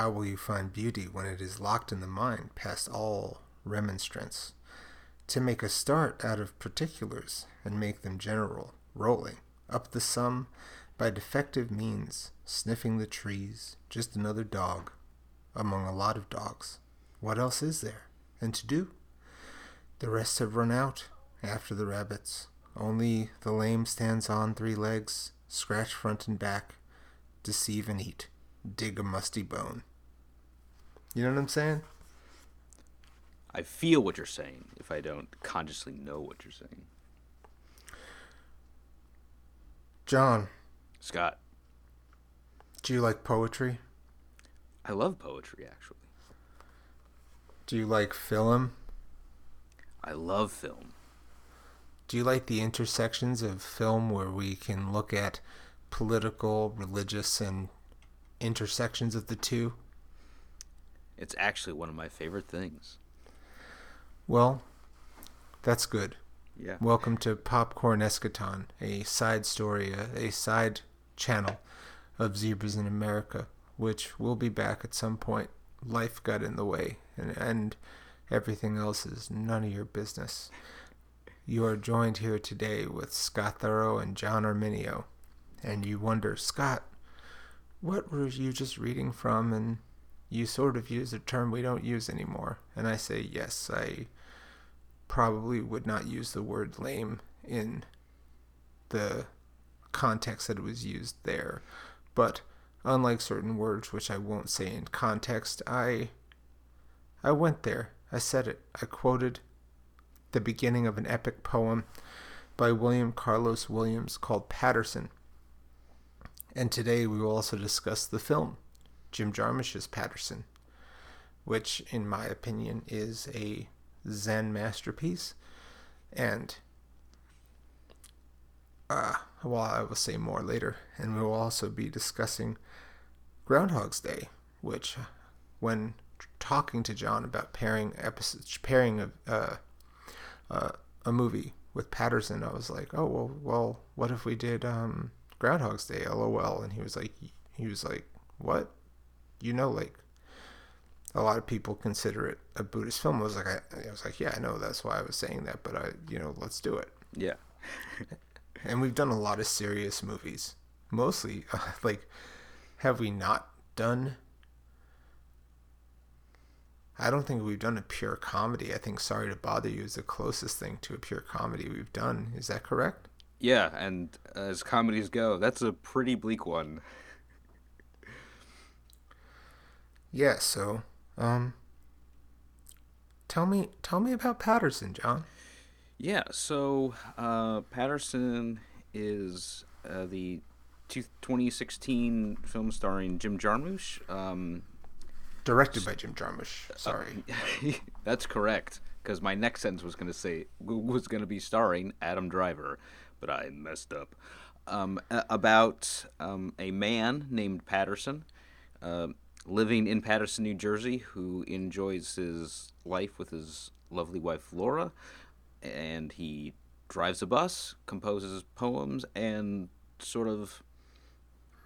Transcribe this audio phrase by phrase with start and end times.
[0.00, 4.54] how will you find beauty when it is locked in the mind past all remonstrance?
[5.26, 9.36] To make a start out of particulars and make them general, rolling
[9.68, 10.46] up the sum
[10.96, 14.90] by defective means, sniffing the trees, just another dog
[15.54, 16.78] among a lot of dogs.
[17.20, 18.04] What else is there?
[18.40, 18.92] And to do?
[19.98, 21.08] The rest have run out
[21.42, 22.46] after the rabbits.
[22.74, 26.76] Only the lame stands on three legs, scratch front and back,
[27.42, 28.28] deceive and eat,
[28.64, 29.82] dig a musty bone.
[31.14, 31.82] You know what I'm saying?
[33.52, 36.82] I feel what you're saying if I don't consciously know what you're saying.
[40.06, 40.48] John,
[41.00, 41.38] Scott,
[42.82, 43.78] do you like poetry?
[44.84, 45.96] I love poetry actually.
[47.66, 48.72] Do you like film?
[50.02, 50.92] I love film.
[52.08, 55.38] Do you like the intersections of film where we can look at
[55.90, 57.68] political, religious, and
[58.40, 59.74] intersections of the two?
[61.20, 62.96] It's actually one of my favorite things.
[64.26, 64.62] Well,
[65.62, 66.16] that's good.
[66.58, 66.78] Yeah.
[66.80, 70.80] Welcome to Popcorn Eschaton, a side story, a, a side
[71.16, 71.60] channel
[72.18, 75.50] of Zebras in America, which will be back at some point.
[75.84, 77.76] Life got in the way, and, and
[78.30, 80.50] everything else is none of your business.
[81.44, 85.04] You are joined here today with Scott Thorough and John Arminio,
[85.62, 86.82] and you wonder, Scott,
[87.82, 89.52] what were you just reading from?
[89.52, 89.78] And
[90.30, 92.60] you sort of use a term we don't use anymore.
[92.76, 94.06] And I say, yes, I
[95.08, 97.84] probably would not use the word lame in
[98.90, 99.26] the
[99.90, 101.62] context that it was used there.
[102.14, 102.42] But
[102.84, 106.10] unlike certain words which I won't say in context, I
[107.22, 107.90] I went there.
[108.12, 108.60] I said it.
[108.80, 109.40] I quoted
[110.32, 111.84] the beginning of an epic poem
[112.56, 115.10] by William Carlos Williams called Paterson.
[116.54, 118.56] And today we will also discuss the film,
[119.12, 120.44] Jim Jarmusch's Paterson,
[121.44, 123.68] which, in my opinion, is a
[124.08, 125.34] Zen masterpiece.
[126.12, 126.56] And,
[128.88, 130.76] uh, well, I will say more later.
[130.96, 132.56] And we will also be discussing
[133.44, 134.28] Groundhog's Day,
[134.60, 134.96] which,
[135.60, 135.94] when
[136.38, 139.56] talking to John about pairing episodes, pairing a, uh,
[140.50, 140.70] uh,
[141.04, 145.12] a movie with Paterson, I was like, oh well, well, what if we did um,
[145.38, 146.04] Groundhog's Day?
[146.06, 146.62] LOL.
[146.62, 147.12] And he was like,
[147.56, 148.06] he was like,
[148.38, 148.70] what?
[149.40, 149.94] You know, like
[151.14, 153.20] a lot of people consider it a Buddhist film.
[153.20, 155.44] I was like, I, I was like, yeah, I know that's why I was saying
[155.44, 156.88] that, but I, you know, let's do it.
[157.16, 157.34] Yeah.
[158.64, 160.54] and we've done a lot of serious movies,
[160.90, 162.08] mostly uh, like,
[162.78, 164.16] have we not done?
[166.98, 168.74] I don't think we've done a pure comedy.
[168.74, 171.92] I think Sorry to Bother You is the closest thing to a pure comedy we've
[171.92, 172.32] done.
[172.36, 173.08] Is that correct?
[173.38, 176.82] Yeah, and as comedies go, that's a pretty bleak one.
[180.12, 180.82] Yeah, so
[181.18, 181.54] um
[183.28, 185.24] tell me tell me about Paterson, John.
[185.98, 188.60] Yeah, so uh, Paterson
[188.94, 190.40] is uh, the
[190.88, 194.00] 2016 film starring Jim Jarmusch.
[194.10, 194.62] Um,
[195.44, 196.70] Directed by Jim Jarmusch.
[196.78, 197.22] Sorry.
[197.28, 197.72] Uh,
[198.04, 198.80] that's correct.
[199.02, 202.78] Because my next sentence was going to say was going to be starring Adam Driver,
[203.20, 204.14] but I messed up.
[204.66, 208.24] Um, about um, a man named Paterson.
[208.82, 209.08] uh,
[209.46, 214.92] living in Paterson, New Jersey, who enjoys his life with his lovely wife Laura,
[215.62, 216.52] and he
[216.88, 219.68] drives a bus, composes poems, and
[219.98, 220.62] sort of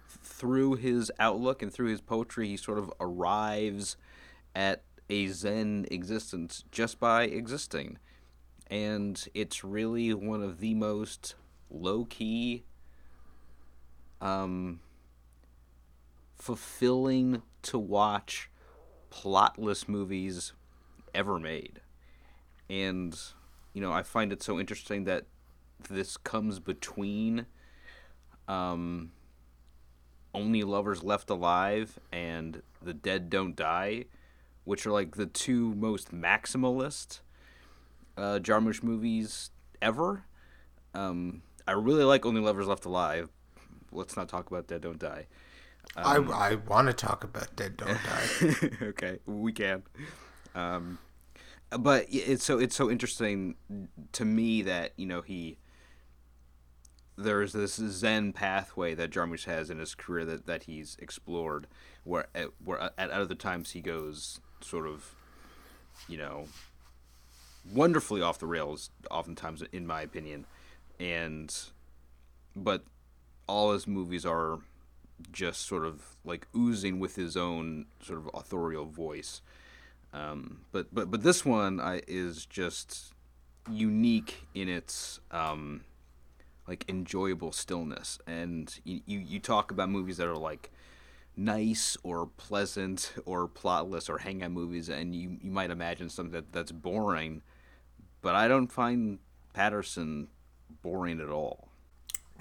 [0.07, 3.97] through his outlook and through his poetry, he sort of arrives
[4.55, 7.97] at a Zen existence just by existing.
[8.67, 11.35] And it's really one of the most
[11.69, 12.63] low key,
[14.19, 14.79] um,
[16.35, 18.49] fulfilling to watch
[19.11, 20.53] plotless movies
[21.13, 21.81] ever made.
[22.69, 23.17] And,
[23.73, 25.25] you know, I find it so interesting that
[25.89, 27.45] this comes between
[28.47, 29.11] um,
[30.33, 34.05] only Lovers Left Alive and The Dead Don't Die,
[34.63, 37.21] which are like the two most maximalist
[38.17, 39.51] uh, Jarmusch movies
[39.81, 40.23] ever.
[40.93, 43.29] Um, I really like Only Lovers Left Alive.
[43.91, 45.27] Let's not talk about Dead Don't Die.
[45.95, 48.69] Um, I, I want to talk about Dead Don't Die.
[48.81, 49.83] okay, we can.
[50.53, 50.99] Um,
[51.77, 53.55] but it's so it's so interesting
[54.13, 55.57] to me that you know he
[57.17, 61.67] there's this Zen pathway that Jarmusch has in his career that, that he's explored,
[62.03, 65.15] where at, where at other times he goes sort of,
[66.09, 66.47] you know,
[67.71, 68.89] wonderfully off the rails.
[69.09, 70.45] Oftentimes, in my opinion,
[70.99, 71.55] and
[72.55, 72.83] but
[73.47, 74.59] all his movies are
[75.31, 79.41] just sort of like oozing with his own sort of authorial voice.
[80.13, 83.13] Um, but but but this one I, is just
[83.69, 85.81] unique in its um,
[86.67, 88.19] like enjoyable stillness.
[88.25, 90.71] And you, you you talk about movies that are like
[91.35, 96.51] nice or pleasant or plotless or hangout movies, and you you might imagine something that,
[96.51, 97.41] that's boring.
[98.21, 99.19] But I don't find
[99.53, 100.29] Paterson
[100.81, 101.69] boring at all.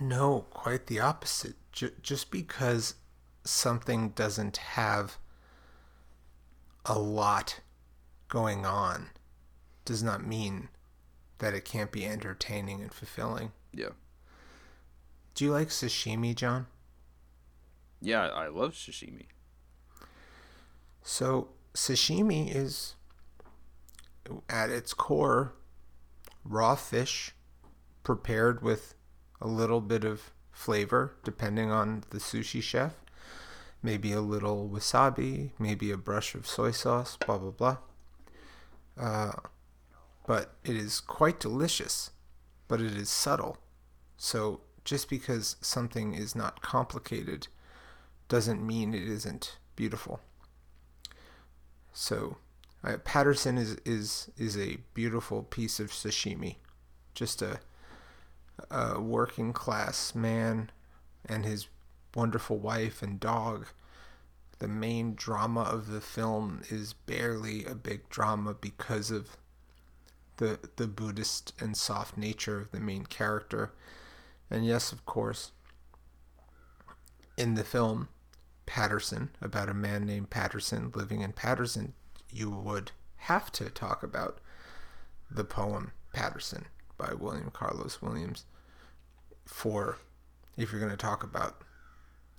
[0.01, 1.57] No, quite the opposite.
[1.75, 2.95] J- just because
[3.43, 5.19] something doesn't have
[6.87, 7.61] a lot
[8.29, 9.11] going on
[9.85, 10.69] does not mean
[11.39, 13.51] that it can't be entertaining and fulfilling.
[13.73, 13.91] Yeah.
[15.35, 16.67] Do you like sashimi, John?
[18.01, 19.27] Yeah, I love sashimi.
[21.03, 22.95] So, sashimi is
[24.49, 25.55] at its core
[26.45, 27.33] raw fish
[28.05, 28.95] prepared with
[29.41, 32.95] a little bit of flavor depending on the sushi chef.
[33.83, 37.77] Maybe a little wasabi, maybe a brush of soy sauce, blah blah blah.
[38.99, 39.33] Uh,
[40.27, 42.11] but it is quite delicious,
[42.67, 43.59] but it is subtle.
[44.17, 47.49] So just because something is not complicated
[48.29, 50.21] doesn't mean it isn't beautiful.
[51.93, 52.39] So
[52.83, 56.57] uh, Paterson is is is a beautiful piece of sashimi,
[57.15, 57.61] just a
[58.71, 60.71] a working class man
[61.27, 61.69] and his
[62.15, 63.67] wonderful wife and dog.
[64.59, 69.37] The main drama of the film is barely a big drama because of
[70.37, 73.73] the the Buddhist and soft nature of the main character.
[74.51, 75.53] And yes, of course,
[77.37, 78.09] in the film
[78.67, 81.95] Paterson, about a man named Paterson living in Paterson,
[82.31, 84.39] you would have to talk about
[85.31, 86.67] the poem Paterson
[86.97, 88.45] by William Carlos Williams
[89.45, 89.99] for
[90.57, 91.63] if you're going to talk about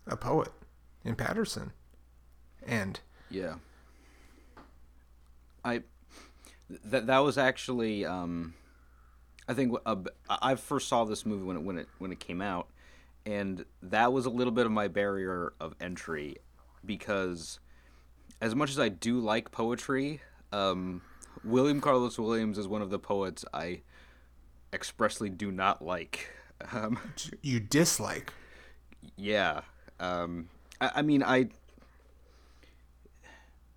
[0.07, 0.49] a poet
[1.03, 1.71] in Paterson.
[2.65, 2.99] And
[3.29, 3.55] yeah.
[5.63, 5.83] I
[6.85, 8.53] that that was actually um,
[9.47, 9.95] I think uh,
[10.29, 12.67] I first saw this movie when it when it when it came out,
[13.25, 16.37] and that was a little bit of my barrier of entry
[16.83, 17.59] because
[18.41, 20.21] as much as I do like poetry,
[20.51, 21.01] um,
[21.43, 23.81] William Carlos Williams is one of the poets I
[24.75, 26.29] expressly do not like.
[26.71, 26.99] Um,
[27.41, 28.31] you dislike?
[29.17, 29.61] Yeah.
[29.99, 30.49] Um,
[30.79, 31.49] I, I mean, I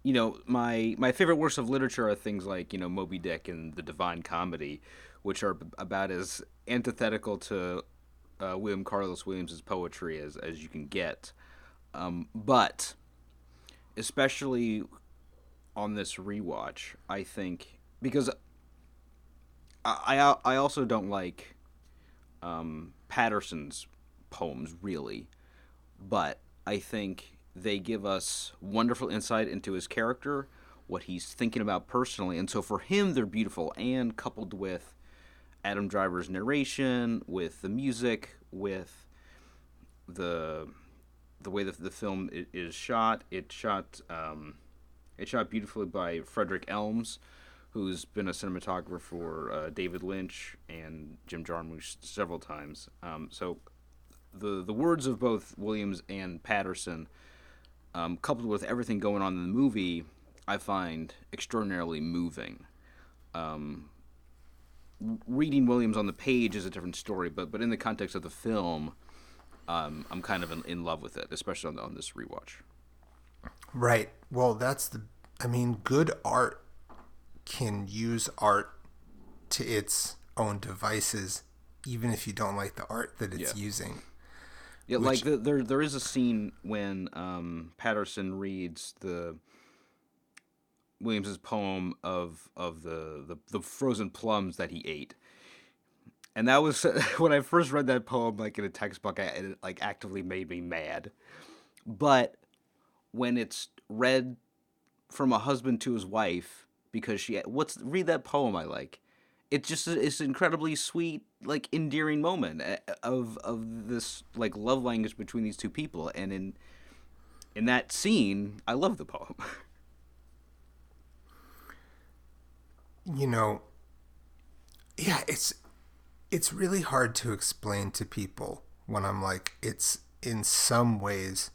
[0.02, 3.48] you know, my my favorite works of literature are things like you know Moby Dick
[3.48, 4.80] and the Divine Comedy,
[5.22, 7.84] which are about as antithetical to
[8.40, 11.32] uh, William Carlos Williams's poetry as as you can get.
[11.94, 12.94] Um, but
[13.96, 14.84] especially
[15.74, 18.30] on this rewatch, I think because
[20.06, 21.56] I I, also don't like
[22.42, 23.86] um, Paterson's
[24.30, 25.28] poems really,
[25.98, 30.48] but I think they give us wonderful insight into his character,
[30.86, 33.72] what he's thinking about personally, and so for him they're beautiful.
[33.76, 34.94] And coupled with
[35.64, 39.06] Adam Driver's narration, with the music, with
[40.06, 40.68] the
[41.40, 44.54] the way that the film is shot, it shot um,
[45.16, 47.18] it shot beautifully by Frederick Elmes,
[47.78, 52.88] who's been a cinematographer for uh, David Lynch and Jim Jarmusch several times.
[53.04, 53.58] Um, so
[54.34, 57.06] the the words of both Williams and Paterson,
[57.94, 60.04] um, coupled with everything going on in the movie,
[60.48, 62.64] I find extraordinarily moving.
[63.32, 63.90] Um,
[65.28, 68.22] reading Williams on the page is a different story, but but in the context of
[68.22, 68.94] the film,
[69.68, 72.56] um, I'm kind of in, in, love with it, especially on, on this rewatch.
[73.72, 74.08] Right.
[74.32, 75.02] Well, that's the.
[75.40, 76.64] I mean, good art
[77.48, 78.70] can use art
[79.50, 81.42] to its own devices,
[81.86, 83.62] even if you don't like the art that it's yeah.
[83.62, 84.02] using.
[84.86, 89.36] Yeah, Which, like the, there there is a scene when um, Paterson reads the
[91.00, 95.14] Williams's poem of of the, the the frozen plums that he ate.
[96.34, 96.82] And that was
[97.18, 100.48] when I first read that poem, like in a textbook, I, it like actively made
[100.48, 101.10] me mad.
[101.86, 102.36] But
[103.12, 104.36] when it's read
[105.10, 106.67] from a husband to his wife,
[107.00, 109.00] because she what's read that poem I like,
[109.50, 114.82] it's just it's an incredibly sweet like endearing moment eh, of of this like love
[114.82, 116.10] language between these two people.
[116.14, 116.54] And in
[117.54, 119.34] in that scene i love the poem.
[123.16, 123.62] You know
[124.98, 125.54] yeah it's
[126.30, 131.50] it's really hard to explain to people when i'm like it's in some ways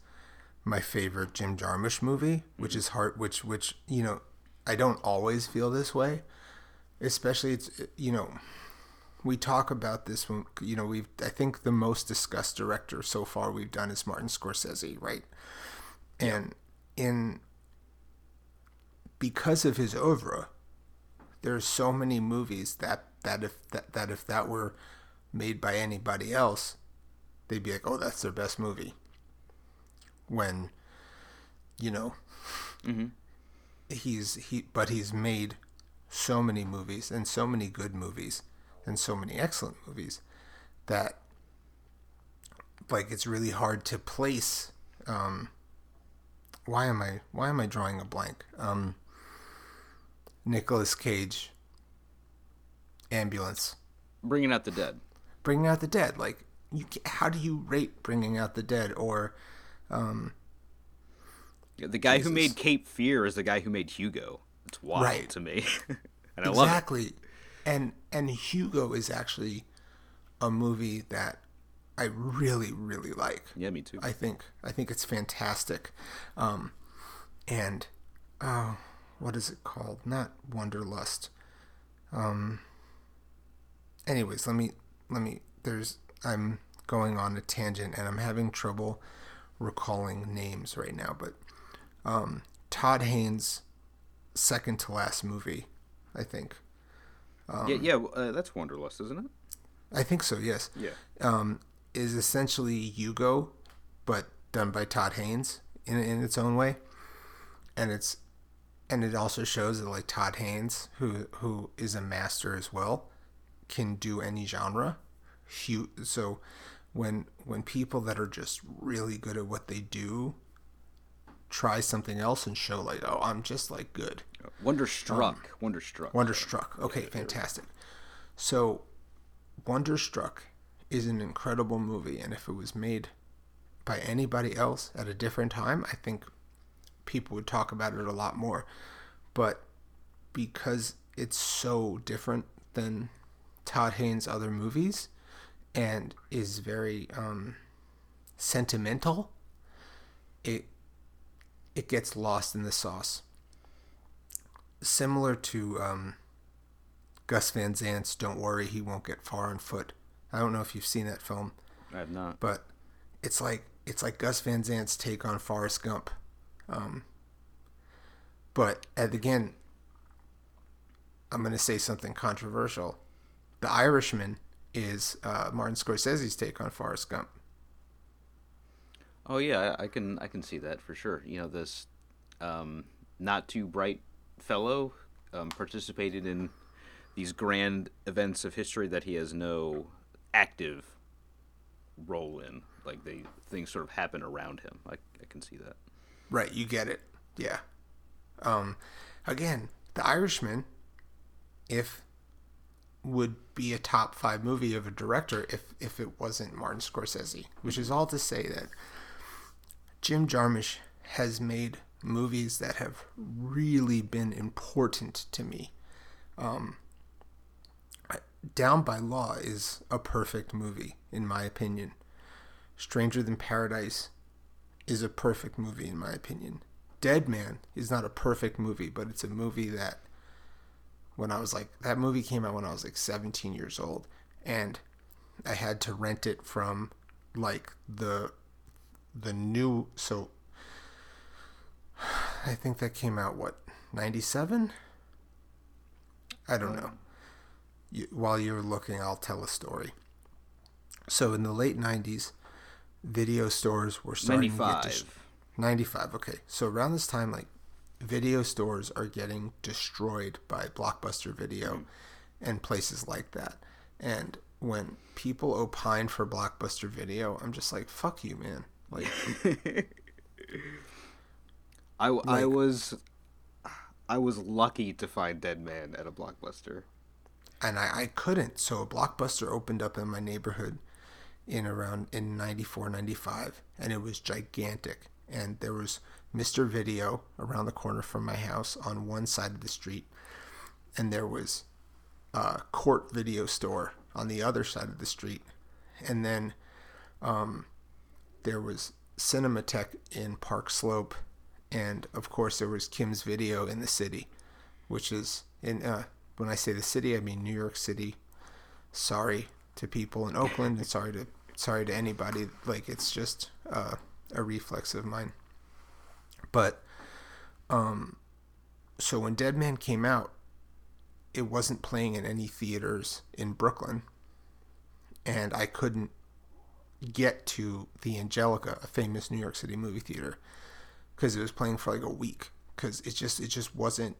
[0.64, 2.78] my favorite jim jarmusch movie which mm-hmm.
[2.80, 4.22] is hard which which you know
[4.66, 6.22] i don't always feel this way
[7.00, 8.38] especially it's you know
[9.22, 13.24] we talk about this when you know we've I think the most discussed director so
[13.24, 15.24] far we've done is Martin Scorsese, right?
[16.20, 16.54] And
[16.94, 17.40] in
[19.18, 20.48] because of his oeuvre,
[21.42, 24.74] there's so many movies that that if that, that if that were
[25.32, 26.76] made by anybody else,
[27.48, 28.94] they'd be like, "Oh, that's their best movie."
[30.28, 30.70] When
[31.80, 32.14] you know,
[32.82, 33.12] Mhm.
[33.94, 35.56] He's he but he's made
[36.08, 38.42] so many movies and so many good movies
[38.86, 40.20] and so many excellent movies
[40.86, 41.18] that
[42.90, 44.72] like it's really hard to place
[45.06, 45.48] um
[46.66, 48.44] why am i why am i drawing a blank?
[48.58, 48.94] Um
[50.46, 51.50] Nicolas Cage
[53.10, 53.76] ambulance.
[54.22, 55.00] Bringing out the dead.
[55.42, 58.92] bringing out the dead like you how do you rate bringing out the dead?
[58.96, 59.34] Or
[61.78, 64.40] The guy who made Cape Fear is the guy who made Hugo.
[64.66, 65.28] It's wild Right.
[65.30, 65.98] to me, and
[66.38, 66.70] I love it.
[66.70, 67.12] exactly
[67.66, 69.64] and and hugo is actually
[70.40, 71.38] a movie that
[71.96, 73.98] i really really like Yeah, me too.
[74.02, 75.90] i think i think it's fantastic
[76.36, 76.72] um
[77.48, 77.86] and
[78.42, 78.76] oh
[79.18, 81.30] what is it called not wanderlust
[82.12, 82.58] um
[84.06, 84.72] anyways let me
[85.10, 89.00] let me there's i'm going on a tangent and i'm having trouble
[89.58, 91.32] recalling names right now but
[92.04, 93.62] um todd haynes
[94.34, 95.66] second to last movie
[96.14, 96.56] i think
[97.68, 99.30] yeah, yeah, uh, that's Wanderlust, isn't it?
[99.92, 100.38] I think so.
[100.38, 100.70] Yes.
[100.74, 100.92] Yeah.
[101.20, 101.60] Um,
[101.92, 103.52] is essentially Hugo,
[104.06, 106.76] but done by Todd Haynes in in its own way,
[107.76, 108.16] and it's
[108.88, 113.10] and it also shows that like Todd Haynes, who who is a master as well,
[113.68, 114.96] can do any genre.
[115.66, 116.40] Hu- So
[116.94, 120.34] when when people that are just really good at what they do
[121.54, 124.24] try something else and show like oh I'm just like good
[124.62, 125.50] Wonderstruck.
[125.60, 126.14] Wonderstruck.
[126.14, 126.78] Wonderstruck.
[126.80, 127.64] Okay, fantastic.
[128.36, 128.82] So,
[129.66, 130.44] Wonderstruck
[130.90, 133.08] is an incredible movie, and if it was made
[133.84, 136.24] by anybody else at a different time, I think
[137.04, 138.66] people would talk about it a lot more.
[139.34, 139.62] But
[140.32, 143.08] because it's so different than
[143.64, 145.08] Todd Haynes' other movies
[145.74, 147.56] and is very um,
[148.36, 149.30] sentimental,
[150.42, 150.64] it
[151.74, 153.22] it gets lost in the sauce
[154.82, 156.14] similar to um,
[157.26, 159.92] Gus Van Sant's "Don't Worry, He Won't Get Far on Foot."
[160.32, 161.52] I don't know if you've seen that film,
[161.92, 162.40] I have not.
[162.40, 162.64] but
[163.22, 166.10] it's like it's like Gus Van Sant's take on Forrest Gump.
[166.68, 167.04] Um,
[168.54, 169.52] but again,
[171.30, 172.98] I'm going to say something controversial.
[173.60, 174.38] The Irishman
[174.72, 177.28] is uh, Martin Scorsese's take on Forrest Gump.
[179.26, 181.22] Oh yeah, I can I can see that for sure.
[181.26, 181.86] You know, this
[182.40, 182.84] um,
[183.18, 184.00] not too bright
[184.38, 184.92] fellow
[185.32, 186.50] um, participated in
[187.14, 189.86] these grand events of history that he has no
[190.32, 190.84] active
[192.06, 192.62] role in.
[192.84, 194.80] Like they things sort of happen around him.
[194.88, 195.76] I I can see that.
[196.30, 197.00] Right, you get it.
[197.36, 197.58] Yeah.
[198.42, 198.76] Um,
[199.26, 200.64] again, The Irishman,
[201.68, 202.02] if
[203.02, 207.44] would be a top five movie of a director if if it wasn't Martin Scorsese,
[207.62, 208.68] which is all to say that
[210.04, 210.76] Jim Jarmusch
[211.14, 215.72] has made movies that have really been important to me.
[216.36, 216.76] Um,
[218.54, 221.92] Down by Law is a perfect movie, in my opinion.
[222.76, 224.10] Stranger Than Paradise
[224.86, 226.60] is a perfect movie, in my opinion.
[227.00, 230.00] Dead Man is not a perfect movie, but it's a movie that
[231.16, 234.06] when I was like, that movie came out when I was like 17 years old,
[234.44, 234.78] and
[235.46, 236.90] I had to rent it from
[237.34, 238.32] like the
[239.14, 240.30] the new so
[242.46, 243.56] I think that came out what
[243.92, 244.70] 97
[246.46, 246.90] I don't know.
[247.90, 249.92] You, while you're looking I'll tell a story.
[251.08, 252.32] So in the late 90s
[253.02, 255.18] video stores were starting Ninety to get dis- five.
[255.56, 256.38] 95 okay.
[256.46, 257.46] So around this time like
[258.00, 261.82] video stores are getting destroyed by blockbuster video hmm.
[262.42, 263.56] and places like that.
[264.00, 269.06] And when people opine for blockbuster video i'm just like fuck you man like
[272.00, 272.94] I, I was
[274.08, 276.82] I was lucky to find Dead Man at a blockbuster.
[277.62, 278.58] and I, I couldn't.
[278.58, 280.78] So a blockbuster opened up in my neighborhood
[281.46, 285.06] in around in 94 95 and it was gigantic.
[285.28, 286.00] And there was
[286.34, 290.04] mr video around the corner from my house on one side of the street
[290.96, 291.64] and there was
[292.34, 295.42] a court video store on the other side of the street.
[296.06, 296.54] And then
[297.22, 297.66] um,
[298.44, 301.14] there was cinematheque in park slope
[301.70, 304.26] and of course there was kim's video in the city
[304.88, 306.04] which is in uh,
[306.36, 308.16] when I say the city, I mean New York City
[308.92, 312.48] sorry to people in Oakland and sorry to sorry to anybody.
[312.66, 313.96] Like it's just uh,
[314.34, 315.32] a reflex of mine.
[316.52, 316.82] But
[317.70, 318.16] um,
[318.98, 320.32] so when Dead Man came out,
[321.32, 324.02] it wasn't playing in any theaters in Brooklyn,
[325.26, 326.10] and I couldn't
[327.04, 330.38] get to the Angelica, a famous New York City movie theater,
[331.14, 332.48] because it was playing for like a week.
[332.74, 334.16] Because it just it just wasn't.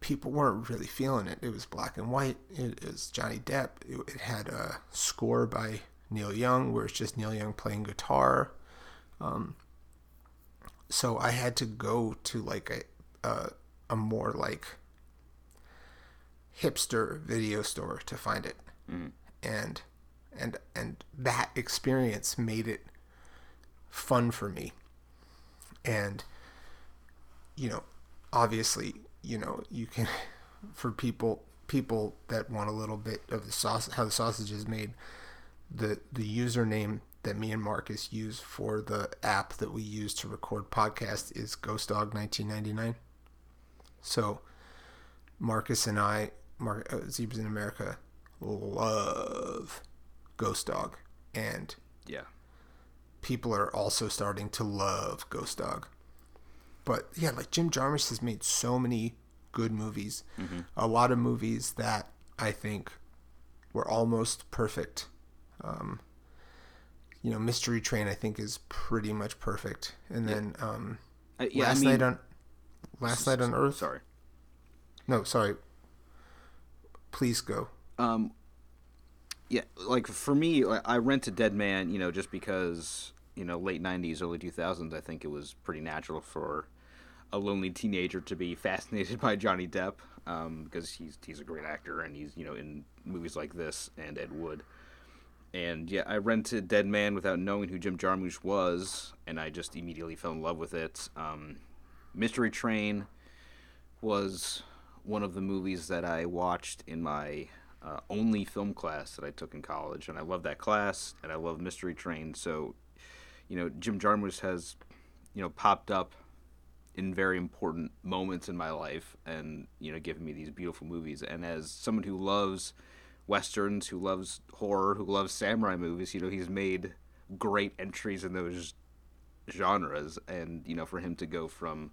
[0.00, 1.38] People weren't really feeling it.
[1.42, 2.36] It was black and white.
[2.56, 3.70] It was Johnny Depp.
[3.86, 8.52] It, it had a score by Neil Young, where it's just Neil Young playing guitar.
[9.20, 9.56] Um,
[10.88, 13.50] so I had to go to like a a,
[13.90, 14.76] a more like
[16.60, 18.56] hipster video store to find it,
[18.90, 19.12] Mm.
[19.42, 19.82] and
[20.38, 22.86] and and that experience made it
[23.88, 24.72] fun for me.
[25.84, 26.24] And
[27.56, 27.82] you know,
[28.32, 30.08] obviously, you know, you can
[30.74, 34.66] for people people that want a little bit of the sauce how the sausage is
[34.66, 34.92] made
[35.70, 40.28] the the username that me and Marcus use for the app that we use to
[40.28, 42.94] record podcasts is Ghost Dog 1999.
[44.00, 44.40] So
[45.38, 47.98] Marcus and I, Mar- uh, Zebras in America,
[48.40, 49.82] love
[50.40, 50.96] Ghost Dog,
[51.34, 51.74] and
[52.06, 52.22] Yeah.
[53.20, 55.86] people are also starting to love Ghost Dog.
[56.86, 59.16] But yeah, like Jim Jarmusch has made so many
[59.52, 60.24] good movies.
[60.78, 62.90] A lot of movies that I think
[63.74, 65.08] were almost perfect.
[65.62, 66.00] Um,
[67.20, 69.94] you know, Mystery Train I think is pretty much perfect.
[70.08, 70.96] And then um,
[71.38, 71.64] Uh, yeah.
[71.64, 72.18] Last I mean, Night on
[72.98, 73.76] Last Night on Earth.
[73.76, 74.00] Sorry.
[75.06, 75.56] No, sorry.
[77.12, 77.68] Please go.
[77.98, 78.32] Um,
[79.50, 83.82] yeah, like for me, I rented Dead Man, you know, just because you know, late
[83.82, 84.94] '90s, early 2000s.
[84.94, 86.68] I think it was pretty natural for
[87.32, 89.94] a lonely teenager to be fascinated by Johnny Depp
[90.26, 93.90] um, because he's he's a great actor and he's you know in movies like this
[93.98, 94.62] and Ed Wood.
[95.52, 99.74] And yeah, I rented Dead Man without knowing who Jim Jarmusch was, and I just
[99.74, 101.08] immediately fell in love with it.
[101.16, 101.56] Um,
[102.14, 103.06] Mystery Train
[104.00, 104.62] was
[105.02, 107.48] one of the movies that I watched in my
[107.82, 111.32] uh, only film class that I took in college, and I love that class, and
[111.32, 112.34] I love Mystery Train.
[112.34, 112.74] So,
[113.48, 114.76] you know, Jim Jarmusch has,
[115.34, 116.14] you know, popped up
[116.94, 121.22] in very important moments in my life, and you know, given me these beautiful movies.
[121.22, 122.74] And as someone who loves
[123.26, 126.94] westerns, who loves horror, who loves samurai movies, you know, he's made
[127.38, 128.74] great entries in those
[129.50, 131.92] genres, and you know, for him to go from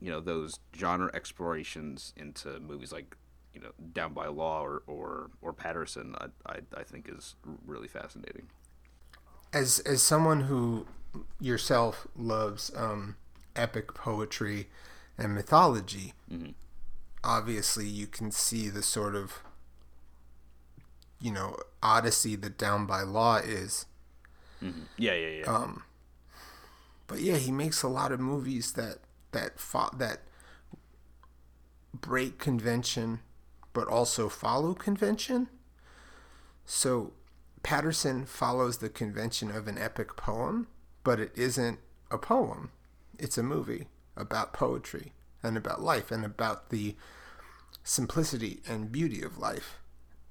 [0.00, 3.16] you know those genre explorations into movies like
[3.58, 7.34] you know Down by Law or or, or Paterson, I, I I think is
[7.66, 8.48] really fascinating.
[9.52, 10.86] as as someone who
[11.40, 13.16] yourself loves um,
[13.56, 14.68] epic poetry
[15.16, 16.12] and mythology,
[17.24, 19.40] obviously you can see the sort of
[21.20, 23.86] you know odyssey that Down by Law is.
[24.96, 25.44] Yeah, yeah, yeah.
[25.46, 25.82] Um,
[27.06, 28.98] but yeah, he makes a lot of movies that
[29.32, 30.20] that fo- that
[31.98, 33.20] break convention,
[33.78, 35.48] but also follow convention.
[36.66, 37.12] So
[37.62, 40.66] Paterson follows the convention of an epic poem,
[41.04, 41.78] but it isn't
[42.10, 42.72] a poem.
[43.20, 43.86] It's a movie
[44.16, 45.12] about poetry
[45.44, 46.96] and about life and about the
[47.84, 49.78] simplicity and beauty of life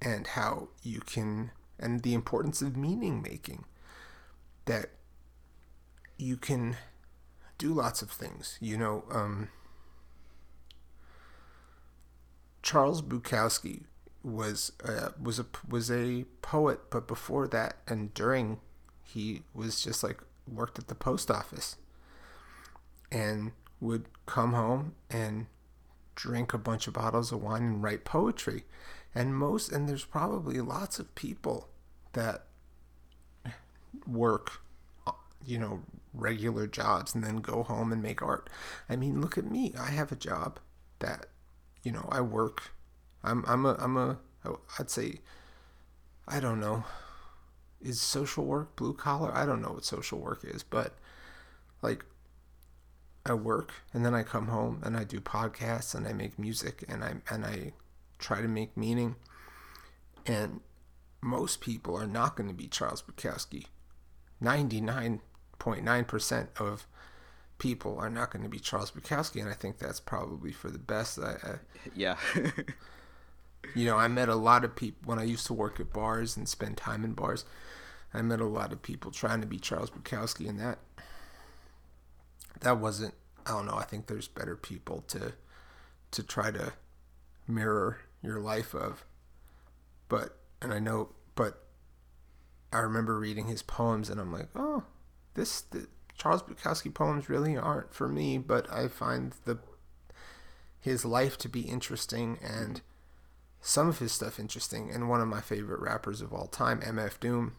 [0.02, 3.64] and how you can and the importance of meaning making
[4.66, 4.90] that
[6.18, 6.76] you can
[7.56, 8.58] do lots of things.
[8.60, 9.48] You know, um,
[12.62, 13.82] Charles Bukowski
[14.22, 18.60] was uh, was a was a poet, but before that and during,
[19.02, 21.76] he was just like worked at the post office,
[23.10, 25.46] and would come home and
[26.14, 28.64] drink a bunch of bottles of wine and write poetry,
[29.14, 31.68] and most and there's probably lots of people
[32.12, 32.44] that
[34.06, 34.60] work
[35.44, 38.50] you know regular jobs and then go home and make art.
[38.88, 39.72] I mean look at me.
[39.78, 40.58] I have a job
[40.98, 41.26] that
[41.88, 42.74] you know i work.
[43.24, 44.18] I'm i'm a i'm a
[44.78, 45.20] i'd say
[46.28, 46.84] i don't know.
[47.80, 49.34] Is social work blue collar?
[49.34, 50.98] I don't know what social work is but
[51.80, 52.04] like
[53.24, 56.84] i work and then i come home and i do podcasts and i make music
[56.88, 57.72] and i and i
[58.18, 59.16] try to make meaning.
[60.26, 60.60] And
[61.22, 63.64] most people are not going to be charles bukowski.
[64.42, 66.86] 99.9% of
[67.58, 70.78] people are not going to be Charles Bukowski, and I think that's probably for the
[70.78, 71.18] best.
[71.18, 71.54] I, I,
[71.94, 72.16] yeah.
[73.74, 76.36] you know, I met a lot of people when I used to work at bars
[76.36, 77.44] and spend time in bars.
[78.14, 80.78] I met a lot of people trying to be Charles Bukowski, and that
[82.60, 83.14] that wasn't.
[83.46, 83.76] I don't know.
[83.76, 85.34] I think there's better people to
[86.10, 86.72] to try to
[87.46, 89.04] mirror your life of,
[90.08, 91.64] but and I know, but
[92.72, 94.84] I remember reading his poems, and I'm like, oh,
[95.34, 95.86] this the,
[96.18, 99.58] Charles Bukowski poems really aren't for me, but I find the
[100.80, 102.80] his life to be interesting and
[103.60, 104.90] some of his stuff interesting.
[104.90, 107.52] And one of my favorite rappers of all time, MF Doom,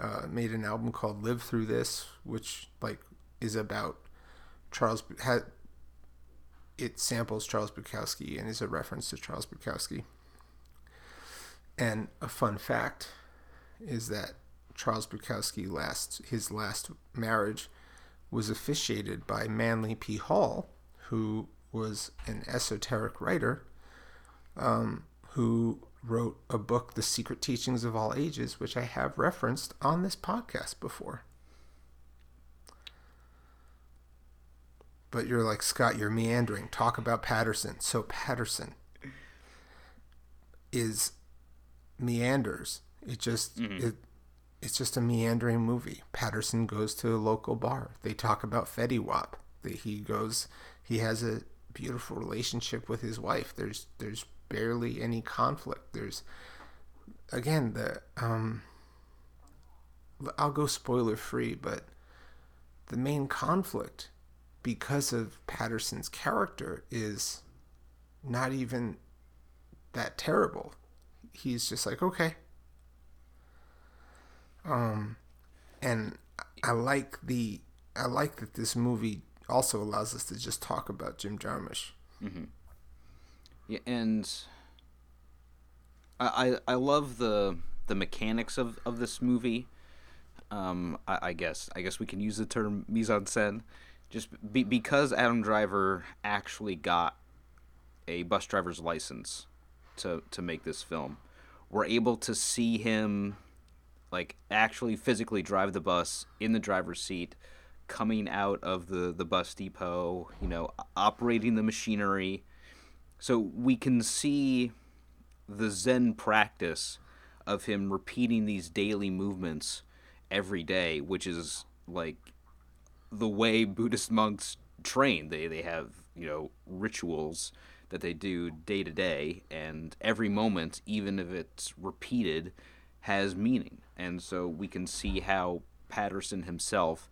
[0.00, 3.00] uh, made an album called "Live Through This," which like
[3.40, 3.98] is about
[4.70, 5.02] Charles.
[5.22, 5.44] Ha-
[6.78, 10.04] it samples Charles Bukowski and is a reference to Charles Bukowski.
[11.78, 13.08] And a fun fact
[13.80, 14.32] is that
[14.74, 17.68] Charles Bukowski last his last marriage
[18.30, 20.16] was officiated by Manly P.
[20.16, 20.70] Hall,
[21.08, 23.66] who was an esoteric writer
[24.56, 29.74] um, who wrote a book, The Secret Teachings of All Ages, which I have referenced
[29.82, 31.24] on this podcast before.
[35.10, 36.68] But you're like, Scott, you're meandering.
[36.68, 37.80] Talk about Paterson.
[37.80, 38.74] So, Paterson
[40.72, 41.12] is
[41.98, 42.82] meanders.
[43.06, 43.88] It just, mm-hmm.
[43.88, 43.94] it,
[44.62, 46.02] it's just a meandering movie.
[46.12, 47.92] Paterson goes to a local bar.
[48.02, 49.36] They talk about Fetty Wap.
[49.64, 50.46] He goes,
[50.82, 51.42] he has a
[51.72, 53.54] beautiful relationship with his wife.
[53.54, 55.92] There's there's barely any conflict.
[55.92, 56.22] There's
[57.32, 58.62] again the um
[60.38, 61.84] I'll go spoiler free, but
[62.86, 64.10] the main conflict
[64.62, 67.42] because of Paterson's character is
[68.24, 68.96] not even
[69.92, 70.74] that terrible.
[71.32, 72.36] He's just like, okay,
[74.66, 75.16] um,
[75.82, 76.16] and
[76.62, 77.60] I like the
[77.94, 81.90] I like that this movie also allows us to just talk about Jim Jarmusch.
[82.22, 82.44] Mm-hmm.
[83.68, 84.30] Yeah, and
[86.20, 89.68] I I love the the mechanics of, of this movie.
[90.50, 93.62] Um, I, I guess I guess we can use the term mise en scène,
[94.10, 97.16] just be, because Adam Driver actually got
[98.08, 99.46] a bus driver's license
[99.98, 101.18] to to make this film.
[101.70, 103.36] We're able to see him
[104.10, 107.34] like actually physically drive the bus in the driver's seat
[107.88, 112.44] coming out of the the bus depot you know operating the machinery.
[113.18, 114.72] So we can see
[115.48, 116.98] the zen practice
[117.46, 119.82] of him repeating these daily movements
[120.30, 122.16] every day which is like
[123.12, 125.28] the way buddhist monks train.
[125.28, 127.52] They they have you know rituals
[127.88, 132.52] that they do day to day and every moment even if it's repeated
[133.00, 137.10] has meaning and so we can see how Paterson himself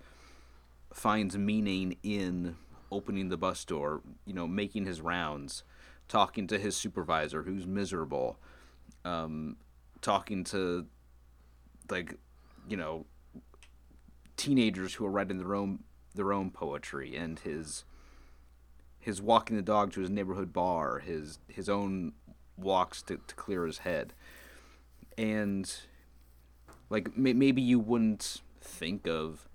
[0.92, 2.56] finds meaning in
[2.90, 5.64] opening the bus door, you know, making his rounds,
[6.08, 8.38] talking to his supervisor who's miserable,
[9.04, 9.56] um,
[10.00, 10.86] talking to
[11.90, 12.14] like,
[12.68, 13.06] you know,
[14.36, 15.80] teenagers who are writing their own
[16.14, 17.84] their own poetry and his
[19.00, 22.12] his walking the dog to his neighborhood bar, his his own
[22.56, 24.12] walks to, to clear his head.
[25.18, 25.72] And
[26.90, 29.48] like maybe you wouldn't think of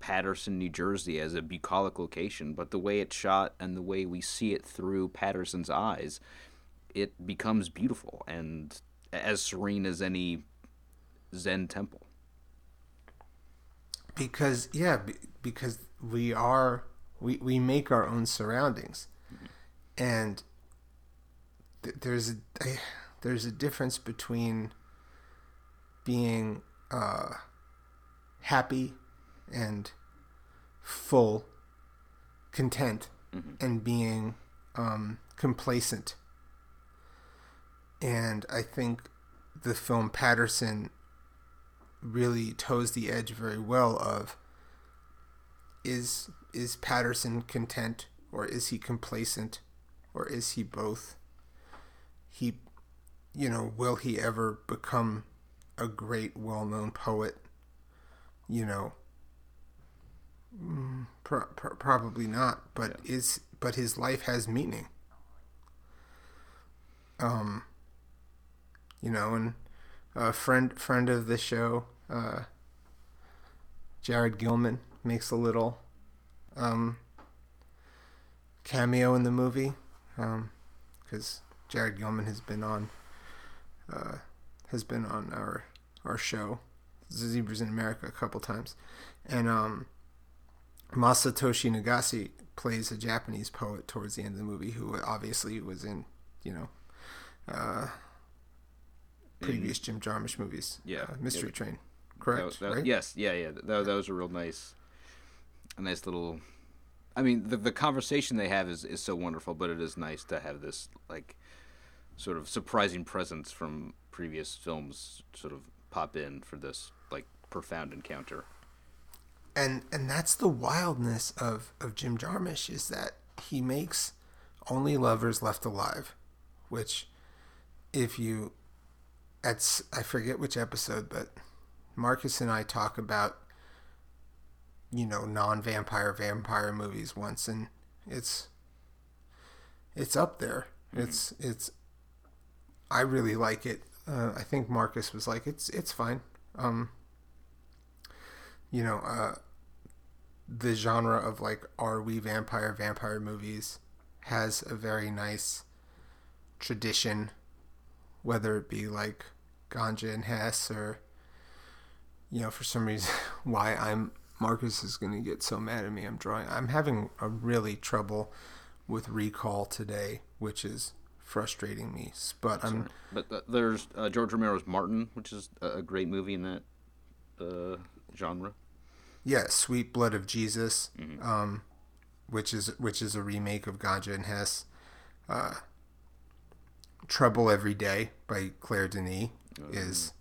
[0.00, 4.06] Paterson, New Jersey as a bucolic location, but the way it's shot and the way
[4.06, 6.20] we see it through Paterson's eyes,
[6.94, 8.80] it becomes beautiful and
[9.12, 10.44] as serene as any
[11.34, 12.06] Zen temple.
[14.16, 15.00] Because yeah,
[15.42, 16.84] because we are
[17.20, 19.46] we we make our own surroundings, mm-hmm.
[20.02, 20.42] and
[21.82, 22.36] th- there's a
[23.22, 24.72] there's a difference between
[26.04, 27.34] being uh,
[28.42, 28.94] happy
[29.52, 29.90] and
[30.82, 31.44] full,
[32.52, 33.64] content, mm-hmm.
[33.64, 34.34] and being
[34.76, 36.14] um, complacent.
[38.02, 39.10] And I think
[39.62, 40.90] the film Paterson
[42.02, 44.36] really toes the edge very well of
[45.84, 49.60] is is Paterson content or is he complacent
[50.14, 51.16] or is he both?
[52.30, 52.54] He
[53.34, 55.24] you know, will he ever become
[55.80, 57.36] a great, well known poet,
[58.48, 58.92] you know,
[60.56, 63.16] mm, pro- pro- probably not, but yeah.
[63.16, 64.88] is but his life has meaning.
[67.18, 67.64] Um,
[69.02, 69.54] you know, and
[70.14, 72.44] a friend friend of the show, uh,
[74.02, 75.78] Jared Gilman makes a little
[76.56, 76.98] um,
[78.64, 79.72] cameo in the movie
[80.16, 82.90] because um, Jared Gilman has been on
[83.92, 84.18] uh,
[84.68, 85.64] has been on our
[86.04, 86.60] our show,
[87.12, 88.76] Zebras in America, a couple times,
[89.26, 89.86] and um,
[90.92, 95.84] Masatoshi Nagase plays a Japanese poet towards the end of the movie, who obviously was
[95.84, 96.04] in,
[96.42, 96.68] you know,
[97.48, 97.88] uh,
[99.40, 100.78] previous Jim Jarmusch movies.
[100.84, 101.78] Yeah, uh, Mystery yeah, Train,
[102.18, 102.60] correct?
[102.60, 102.86] That, that, right?
[102.86, 103.50] Yes, yeah, yeah.
[103.50, 104.74] That, that was a real nice,
[105.76, 106.40] a nice little.
[107.16, 110.24] I mean, the the conversation they have is, is so wonderful, but it is nice
[110.24, 111.36] to have this like
[112.16, 117.92] sort of surprising presence from previous films sort of pop in for this like profound
[117.92, 118.44] encounter.
[119.56, 123.12] And and that's the wildness of of Jim Jarmusch is that
[123.48, 124.12] he makes
[124.70, 126.14] only lovers left alive,
[126.68, 127.08] which
[127.92, 128.52] if you
[129.42, 131.30] at I forget which episode, but
[131.96, 133.38] Marcus and I talk about
[134.92, 137.68] you know non-vampire vampire movies once and
[138.06, 138.48] it's
[139.96, 140.68] it's up there.
[140.94, 141.04] Mm-hmm.
[141.04, 141.70] It's it's
[142.90, 143.82] I really like it.
[144.10, 146.20] Uh, I think Marcus was like it's it's fine.
[146.58, 146.90] Um
[148.70, 149.34] you know, uh
[150.48, 153.78] the genre of like are we vampire vampire movies
[154.24, 155.64] has a very nice
[156.58, 157.30] tradition
[158.22, 159.26] whether it be like
[159.70, 160.98] Ganja and Hess or
[162.32, 165.92] you know for some reason why I'm Marcus is going to get so mad at
[165.92, 168.32] me I'm drawing I'm having a really trouble
[168.88, 170.94] with recall today which is
[171.30, 176.08] frustrating me but I'm but uh, there's uh, George Romero's Martin which is a great
[176.08, 176.62] movie in that
[177.40, 177.76] uh,
[178.16, 178.52] genre
[179.22, 181.22] yeah Sweet Blood of Jesus mm-hmm.
[181.22, 181.62] um,
[182.28, 184.64] which is which is a remake of Ganja and Hess
[185.28, 185.54] uh,
[187.06, 189.72] Trouble Every Day by Claire Denis mm-hmm.
[189.72, 190.12] is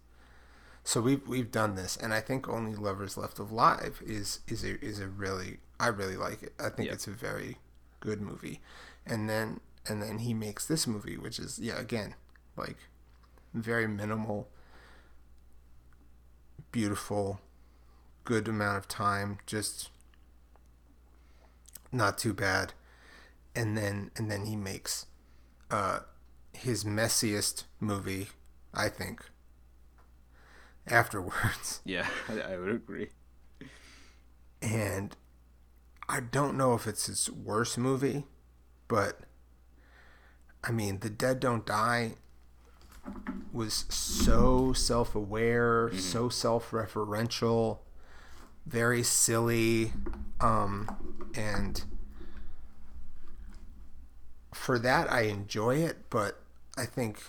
[0.83, 4.79] so we've we've done this, and I think Only Lovers Left Alive is is a
[4.83, 6.53] is a really I really like it.
[6.59, 6.95] I think yep.
[6.95, 7.57] it's a very
[7.99, 8.61] good movie,
[9.05, 12.15] and then and then he makes this movie, which is yeah again
[12.55, 12.77] like
[13.53, 14.47] very minimal,
[16.71, 17.39] beautiful,
[18.23, 19.89] good amount of time, just
[21.91, 22.73] not too bad,
[23.55, 25.07] and then and then he makes
[25.71, 25.99] uh
[26.53, 28.27] his messiest movie,
[28.73, 29.23] I think,
[30.87, 31.81] afterwards.
[31.85, 33.09] Yeah, I would agree.
[34.61, 35.15] And
[36.07, 38.25] I don't know if it's his worst movie,
[38.87, 39.21] but
[40.63, 42.13] I mean, The Dead Don't Die
[43.51, 45.99] was so self aware, mm-hmm.
[45.99, 47.79] so self referential,
[48.65, 49.93] very silly,
[50.39, 51.83] um, and
[54.53, 56.39] for that I enjoy it, but
[56.77, 57.23] I think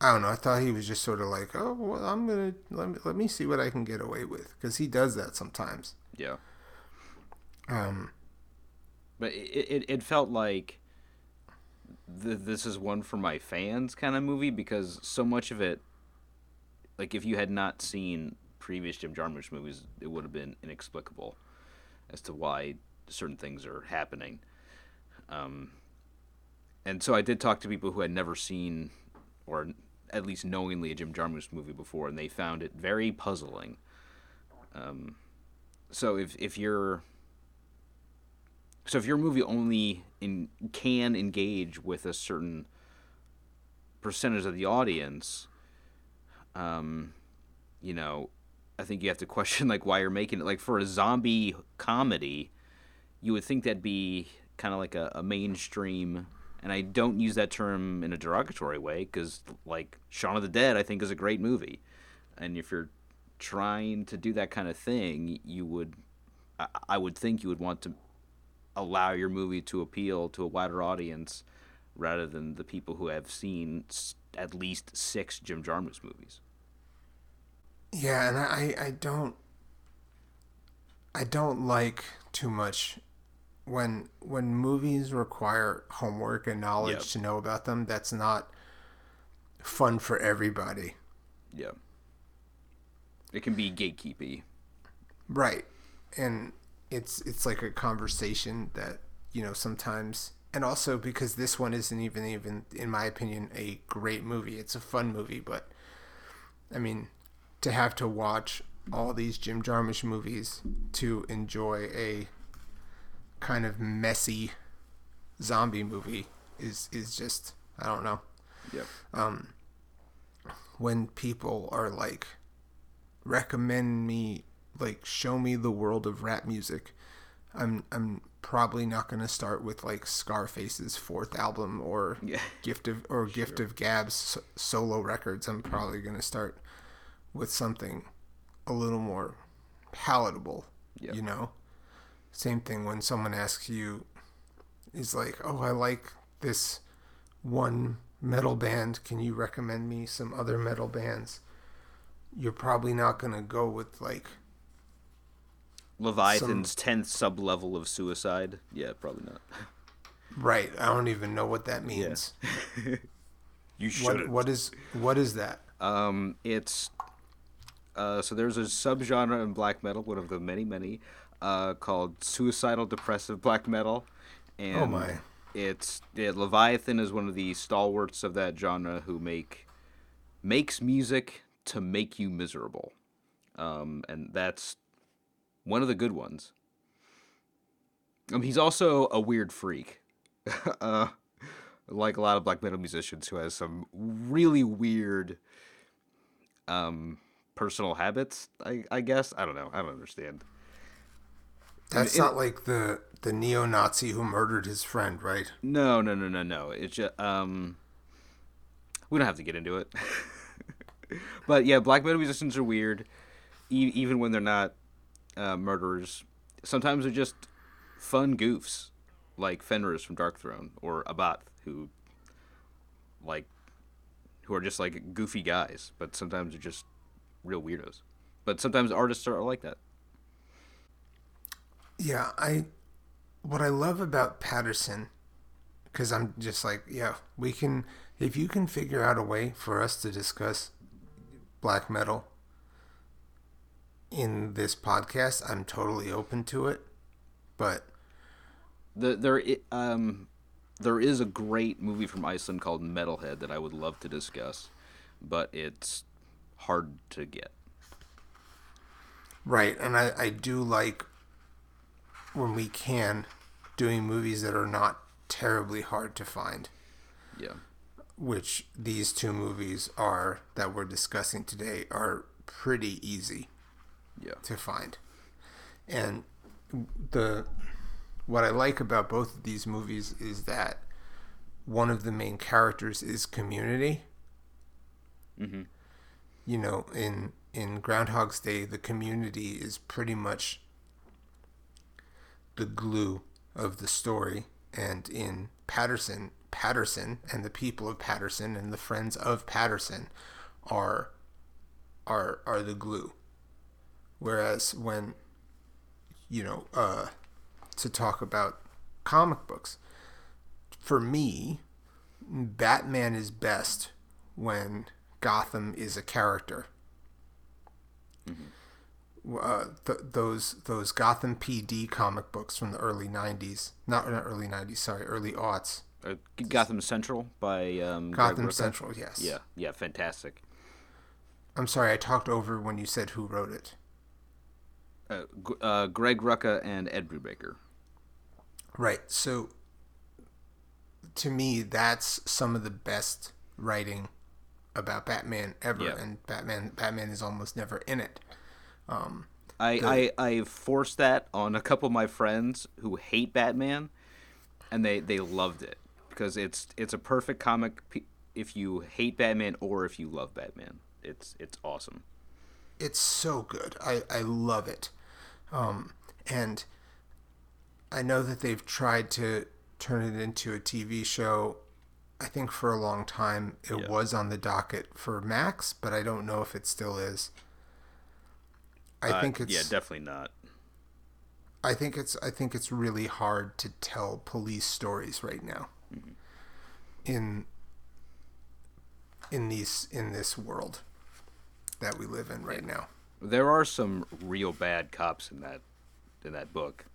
[0.00, 0.28] I don't know.
[0.28, 3.16] I thought he was just sort of like, oh, well, I'm gonna let me let
[3.16, 5.94] me see what I can get away with because he does that sometimes.
[6.16, 6.36] Yeah.
[7.68, 8.10] Um.
[9.18, 10.78] But it it, it felt like
[12.22, 15.80] th- this is one for my fans kind of movie because so much of it,
[16.98, 21.36] like if you had not seen previous Jim Jarmusch movies, it would have been inexplicable
[22.10, 22.74] as to why
[23.08, 24.40] certain things are happening.
[25.28, 25.70] Um.
[26.86, 28.90] And so I did talk to people who had never seen
[29.46, 29.68] or
[30.10, 33.76] at least knowingly a Jim Jarmusch movie before, and they found it very puzzling.
[34.74, 35.16] Um,
[35.90, 37.02] so if if you're
[38.86, 42.66] so if your movie only in, can engage with a certain
[44.00, 45.46] percentage of the audience,
[46.54, 47.14] um,
[47.80, 48.30] you know,
[48.78, 50.44] I think you have to question like why you're making it.
[50.44, 52.50] Like for a zombie comedy,
[53.20, 56.26] you would think that'd be kind of like a, a mainstream
[56.64, 60.48] and I don't use that term in a derogatory way because like Shaun of the
[60.48, 61.80] Dead I think is a great movie,
[62.38, 62.88] and if you're
[63.38, 65.92] trying to do that kind of thing, you would
[66.58, 67.92] I, I would think you would want to
[68.76, 71.44] allow your movie to appeal to a wider audience
[71.96, 73.84] rather than the people who have seen
[74.36, 76.40] at least six Jim Jarmusch movies.
[77.92, 79.36] Yeah, and I I don't
[81.14, 82.98] I don't like too much
[83.64, 87.02] when when movies require homework and knowledge yep.
[87.02, 88.50] to know about them, that's not
[89.62, 90.94] fun for everybody.
[91.54, 91.72] Yeah.
[93.32, 94.42] It can be gatekeepy.
[95.28, 95.64] Right.
[96.16, 96.52] And
[96.94, 98.98] it's it's like a conversation that,
[99.32, 103.80] you know, sometimes and also because this one isn't even even in my opinion a
[103.86, 104.58] great movie.
[104.58, 105.68] It's a fun movie, but
[106.74, 107.08] I mean,
[107.60, 110.60] to have to watch all these Jim Jarmusch movies
[110.92, 112.28] to enjoy a
[113.40, 114.52] kind of messy
[115.42, 116.26] zombie movie
[116.58, 118.20] is is just I don't know.
[118.72, 118.86] Yep.
[119.12, 119.48] Um,
[120.78, 122.26] when people are like,
[123.24, 124.44] recommend me,
[124.78, 126.92] like, show me the world of rap music,
[127.54, 132.40] I'm I'm probably not gonna start with like Scarface's fourth album or yeah.
[132.62, 133.34] Gift of or sure.
[133.44, 135.48] Gift of Gab's solo records.
[135.48, 136.58] I'm probably gonna start
[137.32, 138.04] with something
[138.66, 139.34] a little more
[139.92, 140.66] palatable.
[141.00, 141.14] Yep.
[141.14, 141.50] You know.
[142.32, 144.06] Same thing when someone asks you,
[144.92, 146.80] is like, oh, I like this
[147.42, 149.04] one metal band.
[149.04, 151.40] Can you recommend me some other metal bands?
[152.36, 154.26] You're probably not going to go with like
[155.98, 158.58] Leviathan's tenth sub level of suicide.
[158.72, 159.40] Yeah, probably not.
[160.36, 160.70] Right.
[160.78, 162.34] I don't even know what that means.
[162.86, 162.96] Yeah.
[163.76, 164.28] You shouldn't.
[164.28, 165.58] what is what is that?
[165.80, 166.90] Um, it's
[167.96, 171.00] uh, so there's a subgenre in black metal, one of the many, many,
[171.42, 174.06] uh, called suicidal depressive black metal.
[174.60, 175.18] And Oh, my.
[175.54, 179.66] It's yeah, Leviathan is one of the stalwarts of that genre who make
[180.40, 182.92] makes music to make you miserable,
[183.56, 184.76] um, and that's
[185.64, 186.52] one of the good ones.
[188.32, 190.00] Um, he's also a weird freak.
[190.80, 191.08] uh,
[191.88, 195.36] like a lot of black metal musicians who has some really weird
[196.66, 197.18] um
[197.54, 200.42] personal habits i i guess i don't know i don't understand
[201.90, 205.52] That's it- not like the the neo-Nazi who murdered his friend, right?
[205.62, 207.76] no no no no no it's just um
[209.10, 209.92] we don't have to get into it
[211.46, 213.06] but yeah black metal musicians are weird
[213.70, 214.72] e- even when they're not
[215.36, 216.24] uh, murderers
[216.62, 217.34] sometimes they're just
[217.98, 218.90] fun goofs
[219.36, 221.88] like fenriz from darkthrone or abbath who
[223.24, 223.46] like
[224.42, 226.84] who are just like goofy guys but sometimes they're just
[227.44, 228.00] real weirdos.
[228.44, 229.78] But sometimes artists are like that.
[231.98, 232.64] Yeah, I
[233.42, 235.08] what I love about Paterson
[235.92, 237.84] cuz I'm just like, yeah, we can
[238.18, 240.72] if you can figure out a way for us to discuss
[241.60, 242.26] black metal
[244.14, 246.80] in this podcast, I'm totally open to it.
[247.56, 247.84] But
[248.96, 250.28] The, there, um,
[250.80, 254.70] there is a great movie from Iceland called Metalhead that I would love to discuss,
[255.20, 256.04] but it's
[256.58, 257.50] hard to get.
[259.44, 261.04] Right, and I, I do like
[262.32, 263.26] when we can
[263.76, 266.68] doing movies that are not terribly hard to find,
[267.38, 267.54] Yeah,
[268.16, 273.48] which these two movies are that we're discussing today are pretty easy
[274.20, 274.98] yeah, to find.
[275.88, 276.24] And
[277.10, 277.46] the
[278.26, 280.78] what I like about both of these movies is that
[281.66, 284.04] one of the main characters is community.
[285.38, 285.66] Mhm.
[286.46, 290.60] You know, in in Groundhog's Day, the community is pretty much
[292.56, 293.22] the glue
[293.54, 299.16] of the story, and in Paterson, Paterson and the people of Paterson and the friends
[299.16, 300.08] of Paterson
[300.64, 301.10] are
[302.06, 303.12] are are the glue.
[304.24, 305.12] Whereas when
[306.30, 307.08] you know, uh,
[307.76, 308.58] to talk about
[309.04, 309.76] comic books,
[310.80, 311.60] for me,
[312.22, 313.90] Batman is best
[314.34, 314.86] when
[315.20, 316.68] Gotham is a character.
[319.30, 324.46] Uh, th- those those Gotham PD comic books from the early '90s, not not early
[324.48, 325.82] '90s, sorry, early aughts.
[326.02, 326.14] uh,
[326.48, 328.50] Gotham Central by um, Gotham.
[328.50, 329.20] Central, yes.
[329.22, 330.40] Yeah, yeah, fantastic.
[331.56, 333.74] I'm sorry, I talked over when you said who wrote it.
[335.10, 335.22] Uh,
[335.60, 337.56] uh, Greg Rucka and Ed Brubaker.
[338.78, 339.00] Right.
[339.06, 339.50] So
[341.16, 344.08] to me, that's some of the best writing
[344.74, 348.18] about Batman ever, and Batman Batman is almost never in it.
[349.60, 353.90] I, I I forced that on a couple of my friends who hate Batman,
[354.70, 357.82] and they they loved it because it's it's a perfect comic
[358.34, 360.80] if you hate Batman or if you love Batman.
[361.02, 362.02] It's it's awesome.
[362.78, 363.76] It's so good.
[363.80, 364.90] I I love it.
[365.52, 365.92] Um,
[366.26, 366.64] and
[367.90, 369.46] I know that they've tried to
[369.78, 371.58] turn it into a TV show.
[372.20, 373.88] I think for a long time it Yeah.
[373.88, 377.30] was on the docket for Max, but I don't know if it still is.
[379.02, 380.30] I Uh, think it's yeah, definitely not.
[381.64, 385.68] I think it's I think it's really hard to tell police stories right now.
[387.04, 387.46] In
[389.30, 390.80] in these in this world
[391.80, 392.88] that we live in right now.
[393.20, 395.60] There are some real bad cops in that
[396.24, 396.86] in that book.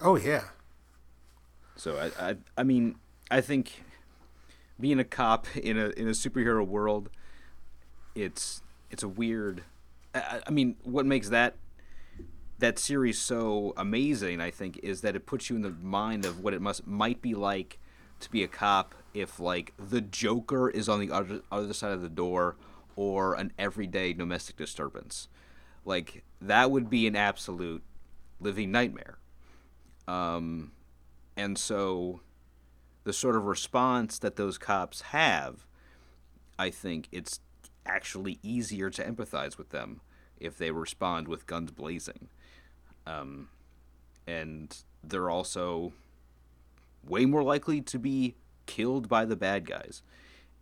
[0.00, 0.44] Oh yeah.
[1.76, 2.96] So I, I, I mean,
[3.30, 3.82] I think
[4.80, 7.10] being a cop in a in a superhero world,
[8.14, 9.62] it's it's a weird.
[10.14, 11.56] I, I- I mean, what makes that
[12.58, 16.40] that series so amazing, I think, is that it puts you in the mind of
[16.40, 17.78] what it must might be like
[18.20, 22.00] to be a cop if like the Joker is on the other other side of
[22.02, 22.56] the door
[22.96, 25.28] or an everyday domestic disturbance.
[25.84, 27.84] Like that would be an absolute
[28.40, 29.18] living nightmare.
[30.08, 30.72] Um,
[31.36, 32.20] and so
[33.04, 35.66] the sort of response that those cops have,
[36.58, 37.40] I think it's
[37.84, 40.00] actually easier to empathize with them
[40.40, 42.28] if they respond with guns blazing.
[43.06, 43.48] Um,
[44.26, 45.92] and they're also
[47.04, 48.34] way more likely to be
[48.66, 50.02] killed by the bad guys.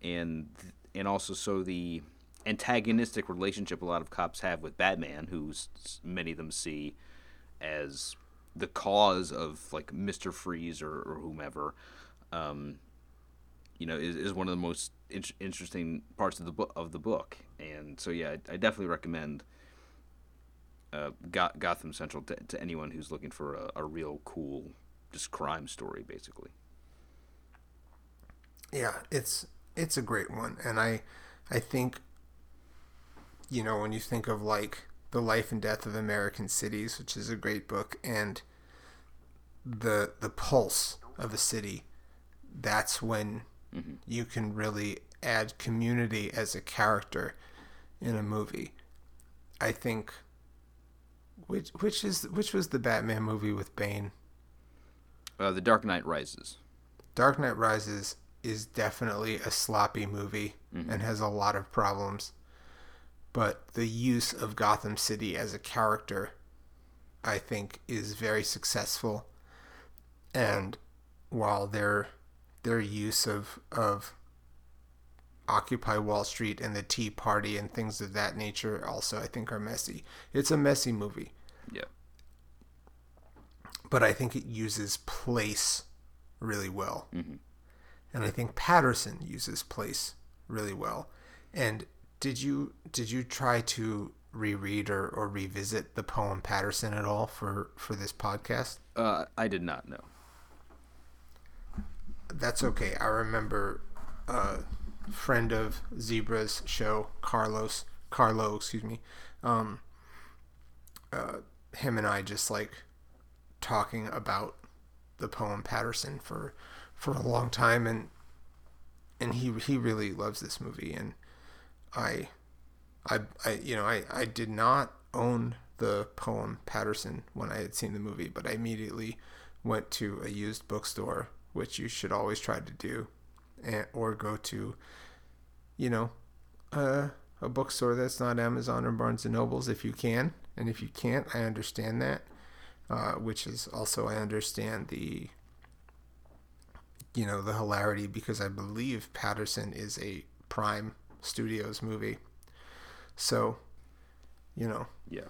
[0.02, 0.48] And
[0.94, 2.02] and also so the
[2.46, 5.52] antagonistic relationship a lot of cops have with Batman, who
[6.02, 6.94] many of them see
[7.60, 8.16] as
[8.56, 11.74] the cause of like Mister Freeze or, or whomever,
[12.32, 12.78] um,
[13.78, 16.92] you know, is, is one of the most in- interesting parts of the book of
[16.92, 17.38] the book.
[17.58, 19.42] And so, yeah, I, I definitely recommend
[20.92, 24.72] uh, Go- Gotham Central to, to anyone who's looking for a, a real cool,
[25.12, 26.50] just crime story, basically.
[28.72, 31.02] Yeah, it's it's a great one, and I
[31.50, 32.00] I think
[33.54, 37.16] you know when you think of like the life and death of American cities, which
[37.16, 38.42] is a great book, and
[39.64, 41.84] the the pulse of a city,
[42.60, 43.42] that's when
[43.74, 43.94] mm-hmm.
[44.08, 47.36] you can really add community as a character
[48.00, 48.72] in a movie.
[49.60, 50.12] I think
[51.46, 54.10] which which is which was the Batman movie with Bane?
[55.38, 56.58] Uh, the Dark Knight Rises.
[57.14, 60.90] Dark Knight Rises is definitely a sloppy movie mm-hmm.
[60.90, 62.32] and has a lot of problems.
[63.34, 66.30] But the use of Gotham City as a character,
[67.22, 69.26] I think, is very successful.
[70.32, 70.78] And
[71.28, 72.08] while their
[72.62, 74.14] their use of of
[75.46, 79.52] Occupy Wall Street and the Tea Party and things of that nature also I think
[79.52, 80.02] are messy.
[80.32, 81.32] It's a messy movie.
[81.70, 81.84] Yeah.
[83.90, 85.82] But I think it uses place
[86.40, 87.08] really well.
[87.14, 87.34] Mm-hmm
[88.14, 90.14] and I think Paterson uses place
[90.46, 91.10] really well.
[91.52, 91.84] And
[92.20, 97.26] did you did you try to reread or, or revisit the poem Paterson at all
[97.26, 98.78] for for this podcast?
[98.96, 100.04] Uh, I did not know.
[102.32, 102.94] That's okay.
[103.00, 103.80] I remember
[104.26, 104.60] a
[105.10, 107.84] friend of Zebra's show, Carlos
[108.14, 109.00] Carlo, excuse me.
[109.42, 109.80] Um,
[111.12, 111.38] uh,
[111.76, 112.70] him and I just like
[113.60, 114.54] talking about
[115.18, 116.54] the poem Paterson for
[116.94, 118.10] for a long time, and
[119.18, 121.14] and he he really loves this movie, and
[121.96, 122.28] I,
[123.08, 127.74] I, I you know I I did not own the poem Paterson when I had
[127.74, 129.18] seen the movie, but I immediately
[129.62, 133.08] went to a used bookstore, which you should always try to do,
[133.62, 134.76] and, or go to,
[135.76, 136.10] you know,
[136.72, 137.08] uh,
[137.40, 140.88] a bookstore that's not Amazon or Barnes and Nobles if you can, and if you
[140.88, 142.22] can't, I understand that.
[142.90, 145.30] Uh, which is also I understand the
[147.14, 150.94] you know, the hilarity because I believe Paterson is a Prime
[151.24, 152.18] Studios movie.
[153.16, 153.56] So,
[154.56, 154.86] you know.
[155.08, 155.22] Yeah.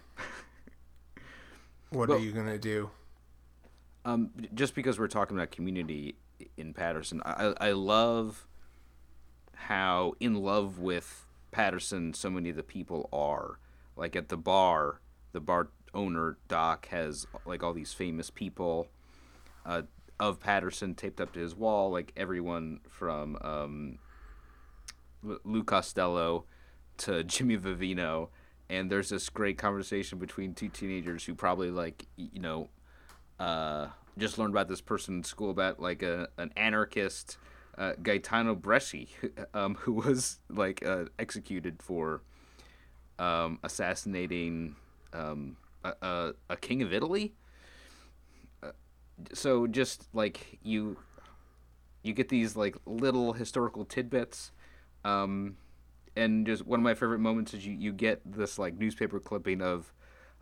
[1.90, 2.90] what well, are you going to do?
[4.04, 6.16] Um, just because we're talking about community
[6.56, 8.46] in Paterson, I, I love
[9.54, 13.58] how in love with Paterson so many of the people are.
[13.96, 15.00] Like at the bar,
[15.32, 18.88] the bar owner, Doc, has like all these famous people.
[19.64, 19.82] Uh,
[20.20, 23.98] of Paterson taped up to his wall, like everyone from um,
[25.44, 26.44] Lou Costello
[26.98, 28.28] to Jimmy Vivino.
[28.70, 32.68] And there's this great conversation between two teenagers who probably like you know
[33.38, 37.36] uh, just learned about this person in school about like a an anarchist
[37.76, 39.08] uh, Gaetano Bresci,
[39.54, 42.22] um, who was like uh, executed for
[43.18, 44.76] um, assassinating
[45.12, 47.34] um, a, a, a, king of Italy
[49.32, 50.96] so just like you
[52.02, 54.52] you get these like little historical tidbits
[55.04, 55.56] um,
[56.16, 59.60] and just one of my favorite moments is you, you get this like newspaper clipping
[59.62, 59.92] of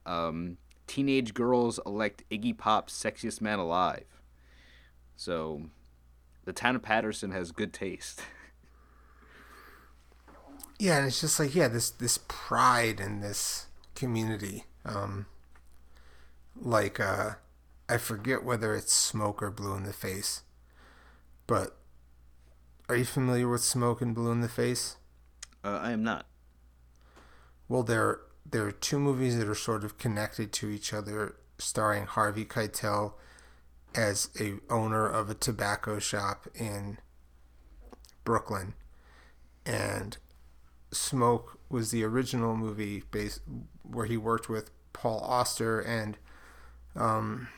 [0.07, 0.57] um,
[0.87, 4.07] teenage girls elect iggy pop's sexiest man alive
[5.17, 5.63] so
[6.45, 8.23] the town of paterson has good taste
[10.79, 15.27] yeah and it's just like yeah this this pride in this community um
[16.61, 17.33] like uh
[17.93, 20.45] I forget whether it's smoke or blue in the face.
[21.47, 21.77] But
[22.89, 24.97] are you familiar with smoke and blue in the face?
[25.65, 26.27] Uh, I am not.
[27.69, 32.07] Well, there there are two movies that are sort of connected to each other, starring
[32.07, 33.15] Harvey Keitel
[33.95, 36.99] as a owner of a tobacco shop in
[38.25, 38.75] Brooklyn,
[39.65, 40.17] and
[40.93, 43.41] Smoke was the original movie based
[43.83, 46.19] where he worked with Paul Auster and
[46.95, 47.49] um,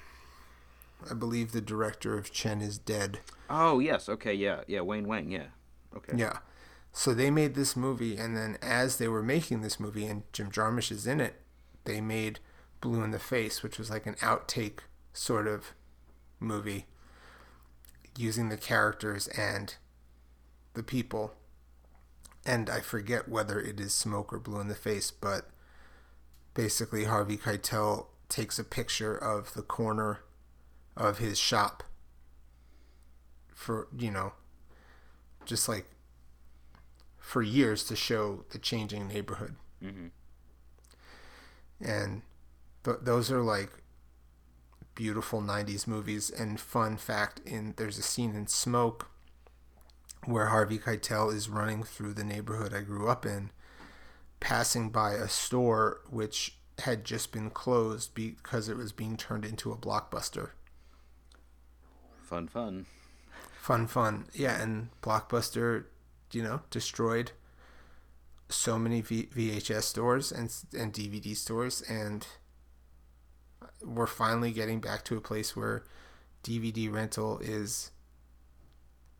[1.10, 3.20] I believe the director of Chen is dead.
[3.50, 5.46] Oh yes, okay, yeah, yeah, Wayne Wang, yeah,
[5.96, 6.38] okay, yeah.
[6.92, 10.50] So they made this movie, and then as they were making this movie, and Jim
[10.50, 11.40] Jarmusch is in it,
[11.84, 12.38] they made
[12.80, 14.80] Blue in the Face, which was like an outtake
[15.12, 15.72] sort of
[16.38, 16.86] movie,
[18.16, 19.74] using the characters and
[20.74, 21.34] the people.
[22.46, 25.48] And I forget whether it is Smoke or Blue in the Face, but
[26.52, 30.20] basically Harvey Keitel takes a picture of the corner
[30.96, 31.82] of his shop
[33.54, 34.32] for you know
[35.44, 35.86] just like
[37.18, 40.08] for years to show the changing neighborhood mm-hmm.
[41.80, 42.22] and
[42.84, 43.70] th- those are like
[44.94, 49.08] beautiful 90s movies and fun fact in there's a scene in smoke
[50.26, 53.50] where Harvey Keitel is running through the neighborhood I grew up in,
[54.40, 59.72] passing by a store which had just been closed because it was being turned into
[59.72, 60.50] a blockbuster.
[62.24, 62.86] Fun, fun.
[63.60, 64.26] Fun, fun.
[64.32, 65.84] Yeah, and Blockbuster,
[66.32, 67.32] you know, destroyed
[68.48, 72.26] so many v- VHS stores and and DVD stores, and
[73.82, 75.84] we're finally getting back to a place where
[76.42, 77.90] DVD rental is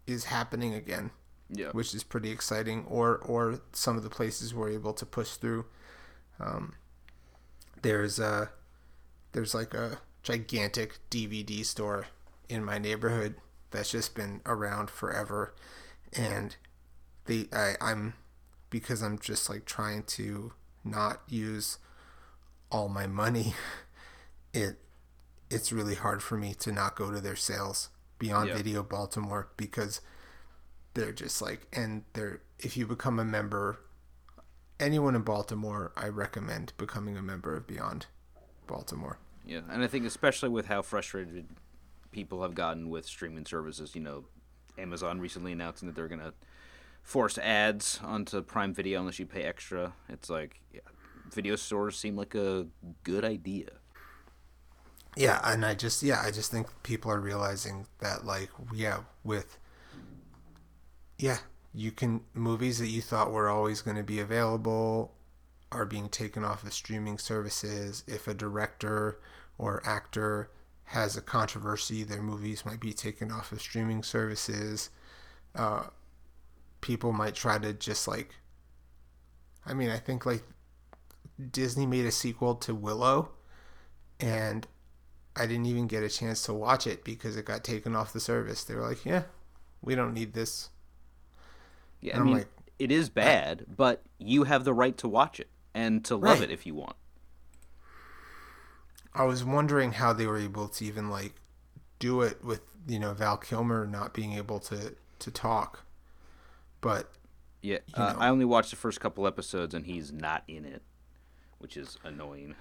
[0.07, 1.11] is happening again.
[1.51, 1.71] Yeah.
[1.73, 2.87] Which is pretty exciting.
[2.89, 5.67] Or or some of the places we're able to push through.
[6.41, 6.75] Um,
[7.83, 8.51] there's a
[9.33, 12.07] there's like a gigantic DVD store
[12.49, 13.37] in my neighborhood
[13.71, 15.55] that's just been around forever,
[16.13, 16.57] and
[17.27, 18.15] the I, I'm
[18.71, 20.53] because I'm just like trying to
[20.85, 21.79] not use
[22.71, 23.55] all my money.
[24.53, 24.79] It
[25.51, 27.89] it's really hard for me to not go to their sales
[28.21, 28.55] beyond Yeah.
[28.57, 30.01] video baltimore because
[30.95, 33.81] they're just like and they're if you become a member
[34.79, 38.07] anyone in baltimore i recommend becoming a member of beyond
[38.69, 41.47] baltimore Yeah, and I think especially with how frustrated
[42.15, 44.25] people have gotten with streaming services, you know,
[44.79, 46.33] Amazon recently announcing that they're gonna
[47.03, 49.93] force ads onto Prime Video unless you pay extra.
[50.09, 50.81] It's like yeah,
[51.31, 52.67] video stores seem like a
[53.03, 53.71] good idea.
[55.17, 59.59] yeah and i just yeah i just think people are realizing that like yeah with
[61.19, 61.39] yeah
[61.73, 65.13] you can movies that you thought were always going to be available
[65.71, 69.21] are being taken off of streaming services if a director
[69.59, 70.51] or actor
[70.87, 74.91] has a controversy their movies might be taken off of streaming services
[75.55, 75.85] uh,
[76.81, 78.35] people might try to just like
[79.67, 80.43] i mean i think like
[81.51, 83.31] disney made a sequel to willow
[84.21, 84.67] and
[85.37, 88.21] I didn't even get a chance to watch it because it got taken off the
[88.21, 88.63] service.
[88.63, 89.25] They were like, "Yeah,
[89.83, 90.71] we don't need this."
[92.01, 95.09] Yeah, I And I'm mean, like, it is bad, but you have the right to
[95.09, 96.43] watch it and to love Right.
[96.43, 96.97] it if you want.
[99.15, 101.35] I was wondering how they were able to even like
[101.99, 105.85] do it with you know Val Kilmer not being able to to talk,
[106.81, 107.13] but
[107.63, 108.15] Yeah, uh.
[108.19, 110.83] I only watched the first couple episodes and he's not in it,
[111.59, 112.57] which is annoying.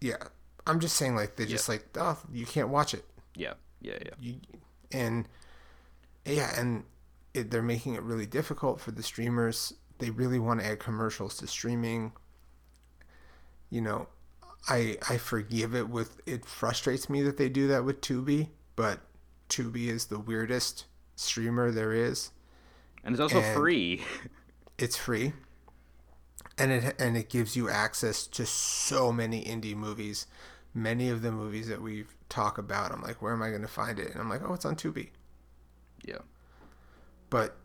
[0.00, 0.16] yeah,
[0.66, 3.04] I'm just saying like they're just like, oh, you can't watch it.
[3.34, 4.12] Yeah, yeah, yeah.
[4.20, 4.36] you,
[4.92, 5.28] and
[6.24, 6.84] yeah, and
[7.34, 9.74] it, they're making it really difficult for the streamers.
[9.98, 12.12] They really want to add commercials to streaming.
[13.70, 14.08] You know,
[14.68, 19.00] I I forgive it with it frustrates me that they do that with Tubi, but
[19.48, 22.30] Tubi is the weirdest streamer there is.
[23.04, 24.04] And it's also And- free.
[24.78, 25.32] It's free.
[26.58, 30.26] And it and it gives you access to so many indie movies.
[30.74, 33.68] Many of the movies that we talk about, I'm like, where am I going to
[33.68, 34.10] find it?
[34.12, 35.08] And I'm like, oh, it's on Tubi.
[36.04, 36.18] yeah.
[37.30, 37.56] But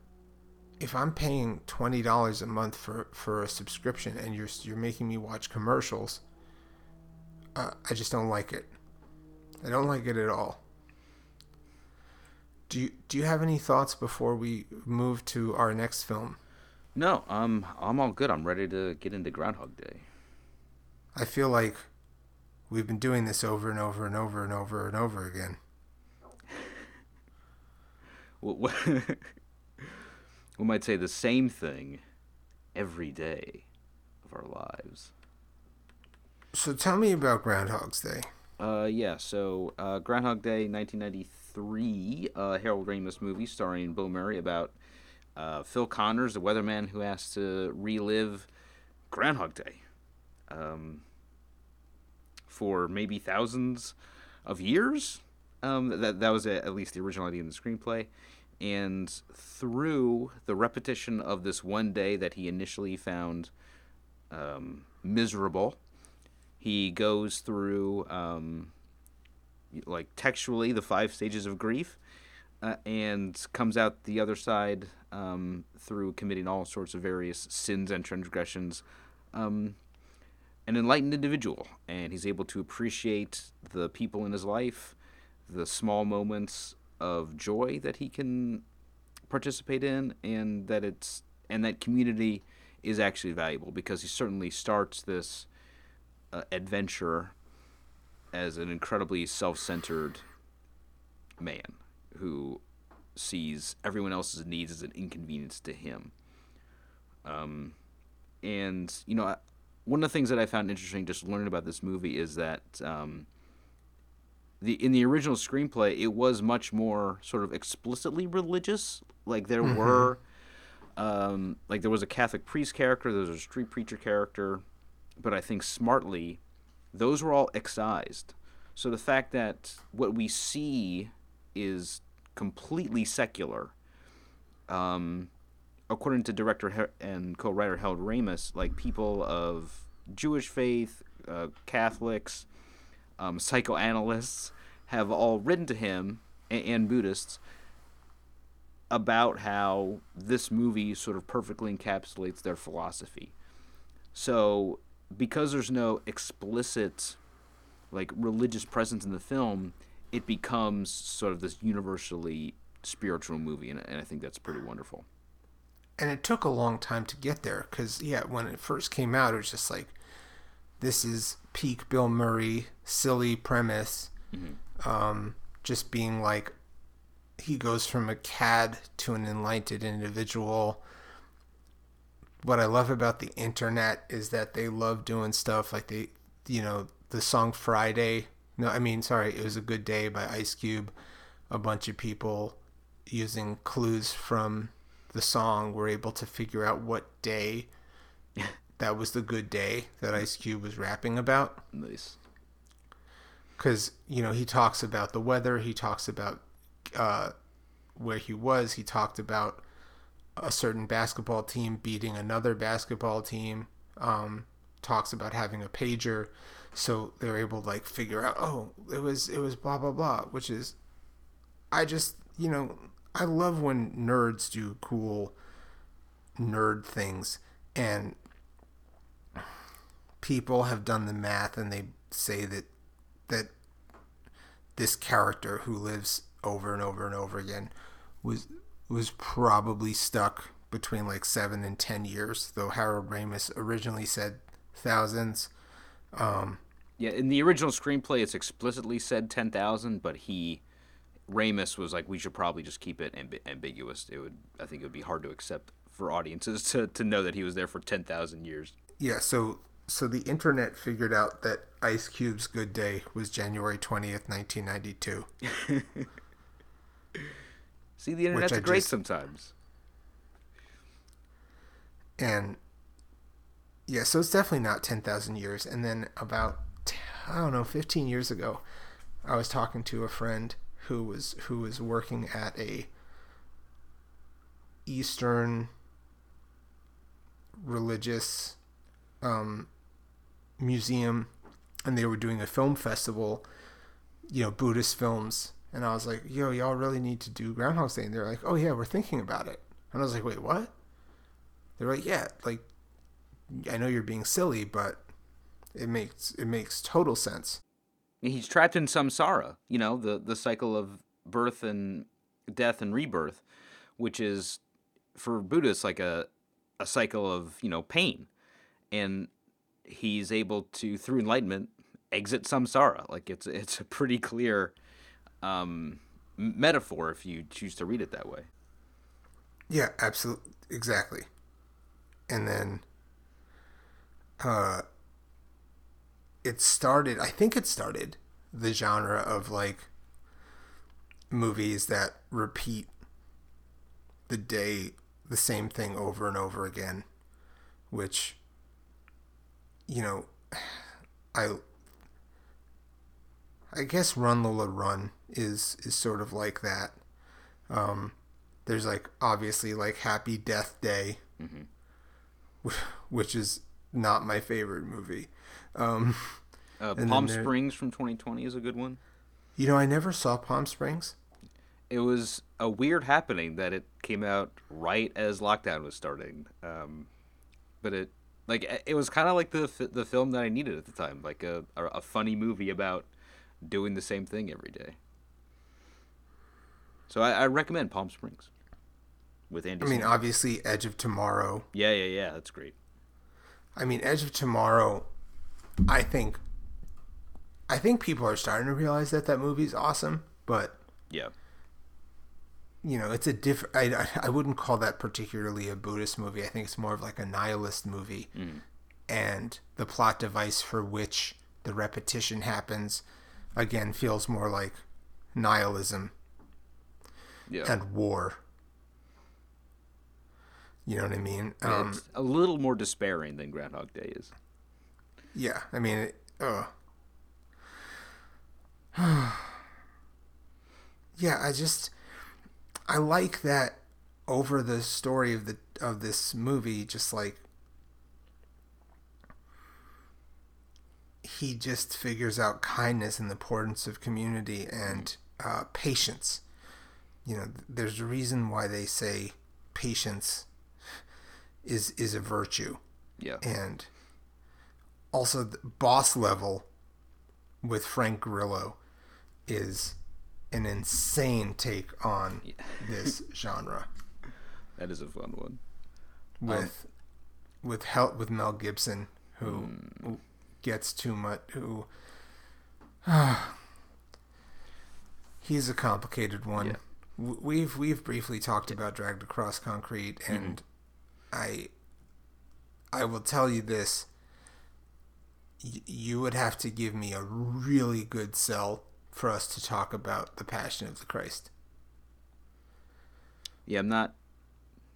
[0.80, 5.10] if I'm paying twenty dollars a month for for a subscription and you're you're making
[5.10, 6.22] me watch commercials,
[7.56, 8.66] uh, I just don't like it.
[9.66, 10.62] I don't like it at all.
[12.70, 16.38] Do you do you have any thoughts before we move to our next film?
[16.96, 18.32] No, um, I'm all good.
[18.32, 20.02] I'm ready to get into Groundhog Day.
[21.16, 21.76] I feel like
[22.70, 25.58] we've been doing this over and over and over and over and over again.
[28.42, 28.54] We
[30.58, 32.00] we might say the same thing
[32.76, 33.66] every day
[34.26, 35.12] of our lives.
[36.54, 38.22] So tell me about Groundhog's Day.
[38.60, 39.18] Uh, yeah.
[39.18, 44.72] So, uh, Groundhog Day, 1993, uh, Harold Ramis movie starring Bill Murray about
[45.36, 48.48] uh, Phil Connors, the weatherman who has to relive
[49.10, 49.82] Groundhog Day
[50.50, 51.02] um,
[52.46, 53.94] for maybe thousands
[54.46, 55.22] of years.
[55.64, 58.08] Um, that that was a, at least the original idea in the screenplay,
[58.60, 63.52] and through the repetition of this one day that he initially found
[64.32, 65.78] um, miserable,
[66.62, 68.72] he goes through um,
[69.88, 71.98] like textually the five stages of grief
[72.62, 77.90] uh, and comes out the other side um, through committing all sorts of various sins
[77.90, 78.84] and transgressions
[79.34, 79.74] um,
[80.68, 81.68] an enlightened individual.
[81.88, 84.96] And he's able to appreciate the people in his life
[85.50, 88.62] the small moments of joy that he can
[89.30, 92.44] participate in and that it's and that community
[92.84, 95.48] is actually valuable because he certainly starts this
[96.34, 97.32] uh, adventure
[98.34, 100.20] as an incredibly self-centered
[101.40, 101.62] man
[102.18, 102.62] who
[103.16, 106.12] sees everyone else's needs as an inconvenience to him.
[107.26, 107.74] Um,
[108.42, 109.38] and you know, I-
[109.86, 112.62] one of the things that I found interesting just learning about this movie is that
[112.84, 113.26] um,
[114.62, 119.02] the in the original screenplay, it was much more sort of explicitly religious.
[119.26, 120.20] Like there were,
[120.98, 124.62] um, like there was a Catholic priest character, there was a street preacher character,
[125.22, 126.40] but I think smartly,
[126.94, 128.34] those were all excised.
[128.76, 131.12] So the fact that what we see
[131.56, 132.02] is
[132.36, 133.72] completely secular,
[134.70, 135.30] um,
[135.90, 142.46] according to director and co-writer Harold Ramis, like people of Jewish faith, uh, Catholics,
[143.20, 144.52] um, psychoanalysts
[144.88, 146.20] have all written to him
[146.50, 147.40] and, and Buddhists
[148.90, 153.32] about how this movie sort of perfectly encapsulates their philosophy.
[154.14, 154.80] So,
[155.18, 157.16] because there's no explicit
[157.92, 159.74] like religious presence in the film,
[160.12, 162.54] it becomes sort of this universally
[162.84, 165.06] spiritual movie, and, and I think that's pretty wonderful.
[166.00, 169.14] And it took a long time to get there because, yeah, when it first came
[169.14, 169.88] out, it was just like,
[170.80, 174.10] this is peak Bill Murray, silly premise.
[174.86, 176.54] Um, just being like,
[177.38, 180.82] he goes from a cad to an enlightened individual.
[182.44, 186.08] What I love about the internet is that they love doing stuff like they,
[186.48, 188.28] you know, the song Friday.
[188.58, 190.92] No, I mean, sorry, it was a good day by Ice Cube.
[191.52, 192.58] A bunch of people
[193.08, 194.70] using clues from
[195.14, 197.68] the song were able to figure out what day
[198.78, 201.64] that was the good day that Ice Cube was rapping about.
[201.74, 202.18] Nice.
[203.56, 206.42] Because, you know, he talks about the weather, he talks about
[206.96, 207.32] uh,
[207.96, 209.64] where he was, he talked about
[210.38, 213.68] a certain basketball team beating another basketball team,
[213.98, 214.46] um,
[214.82, 216.28] talks about having a pager.
[216.74, 220.22] So they're able to like figure out, oh, it was it was blah blah blah,
[220.32, 220.76] which is
[221.72, 222.78] I just you know,
[223.14, 225.34] I love when nerds do cool
[226.40, 227.40] nerd things
[227.76, 228.16] and
[230.22, 232.66] people have done the math and they say that
[233.28, 233.48] that
[234.76, 237.70] this character who lives over and over and over again
[238.24, 238.48] was
[238.92, 244.40] was probably stuck between like seven and ten years, though Harold Ramis originally said
[244.74, 245.50] thousands.
[246.14, 246.58] Um,
[246.98, 250.62] Yeah, in the original screenplay, it's explicitly said ten thousand, but he,
[251.32, 254.08] Ramis, was like, we should probably just keep it amb- ambiguous.
[254.12, 257.24] It would, I think, it would be hard to accept for audiences to, to know
[257.24, 258.74] that he was there for ten thousand years.
[259.00, 264.30] yeah, so so the internet figured out that Ice Cube's good day was January twentieth,
[264.30, 265.26] nineteen ninety two.
[268.02, 269.54] See, the internet's great just- sometimes.
[272.18, 272.58] and
[273.86, 275.68] yeah, so it's definitely not ten thousand years.
[275.68, 276.62] And then about
[277.28, 278.62] I don't know, fifteen years ago,
[279.24, 280.56] I was talking to a friend
[280.88, 282.88] who was who was working at a
[284.88, 285.70] Eastern
[287.64, 288.56] religious
[289.22, 289.68] um,
[290.60, 291.28] museum,
[291.86, 293.46] and they were doing a film festival,
[294.28, 295.54] you know, Buddhist films.
[295.74, 298.40] And I was like, "Yo, y'all really need to do Groundhog's Day." And they're like,
[298.44, 299.62] "Oh yeah, we're thinking about it."
[299.94, 300.72] And I was like, "Wait, what?"
[301.82, 302.60] They're like, yeah, like
[303.72, 305.04] I know you're being silly, but
[305.74, 307.62] it makes it makes total sense.
[308.22, 312.06] He's trapped in samsara, you know, the the cycle of birth and
[312.54, 313.42] death and rebirth,
[313.98, 314.60] which is
[315.18, 316.28] for Buddhists like a
[316.80, 318.28] a cycle of, you know, pain.
[318.92, 319.28] And
[319.84, 321.70] he's able to through enlightenment
[322.12, 323.10] exit samsara.
[323.10, 324.76] Like it's it's a pretty clear
[325.44, 326.00] um
[326.38, 328.42] metaphor if you choose to read it that way.
[329.70, 331.24] Yeah, absolutely, exactly.
[332.30, 332.80] And then,
[334.44, 334.82] uh,
[336.44, 337.20] it started.
[337.20, 338.18] I think it started
[338.54, 339.86] the genre of like
[341.30, 342.88] movies that repeat
[344.28, 344.92] the day
[345.30, 347.04] the same thing over and over again,
[347.90, 348.38] which
[349.88, 350.26] you know,
[351.36, 351.56] I
[353.74, 356.92] I guess Run Lola Run is is sort of like that.
[357.70, 358.12] Um,
[358.66, 361.18] there's like obviously like Happy Death Day,
[363.10, 363.62] which is
[363.94, 365.28] not my favorite movie.
[365.76, 366.16] Um,
[366.80, 368.98] Uh, Palm there- Springs from 2020 is a good one.
[369.56, 371.16] you know, I never saw Palm Springs.
[371.92, 376.48] it was a weird happening that it came out right as lockdown was starting.
[376.64, 377.08] Um,
[377.82, 378.10] but it
[378.48, 381.22] like it- was kind of like the the film that I needed at the time,
[381.24, 383.06] like a a funny movie about
[383.68, 384.96] doing the same thing every day.
[387.08, 388.50] So I, I recommend Palm Springs
[389.50, 389.86] with Andy.
[389.86, 391.64] I mean, obviously Edge of Tomorrow.
[391.74, 392.74] yeah, yeah, yeah, that's great.
[393.76, 395.06] I mean, Edge of Tomorrow.
[395.88, 396.40] I think.
[397.70, 400.78] I think people are starting to realize that that movie's awesome, but
[401.10, 401.30] Yeah,
[402.84, 403.76] you know, it's a different.
[403.76, 406.44] I, I wouldn't call that particularly a Buddhist movie.
[406.44, 408.58] I think it's more of like a nihilist movie, mm-hmm.
[409.08, 413.04] and the plot device for which the repetition happens
[413.56, 414.74] again feels more like
[415.36, 416.12] nihilism
[417.50, 417.72] Yeah.
[417.72, 418.36] and war.
[420.88, 421.54] You know what I mean?
[421.62, 424.32] Um, it's a little more despairing than Groundhog Day is.
[425.36, 426.64] yeah, I mean, it, uh,
[431.18, 431.92] yeah, I just
[432.88, 433.76] I like that
[434.28, 437.38] over the story of the of this movie, just like
[441.40, 446.42] he just figures out kindness and the importance of community and uh, patience.
[447.26, 449.32] You know, there's a reason why they say
[449.74, 450.46] patience
[451.64, 452.78] is is a virtue,
[453.20, 453.38] Yeah.
[453.44, 453.86] and
[455.12, 456.66] also the boss level
[457.64, 458.78] with Frank Grillo
[459.48, 459.96] is
[460.52, 462.42] an insane take on
[462.90, 463.88] this genre
[464.78, 465.60] That is a fun one.
[466.42, 466.88] with
[467.62, 469.08] with help with Mel Gibson
[469.40, 469.70] who,
[470.04, 470.20] who
[470.62, 471.86] gets too much who
[475.42, 476.68] he's a complicated one.
[476.68, 476.76] Yeah.
[477.18, 480.62] We've we've briefly talked about dragged across concrete and
[481.32, 481.68] i
[482.92, 484.06] i will tell you this.
[485.64, 489.94] Y- you would have to give me a really good sell for us to talk
[489.94, 491.52] about the passion of the christ.
[493.66, 494.16] Yeah, I'm not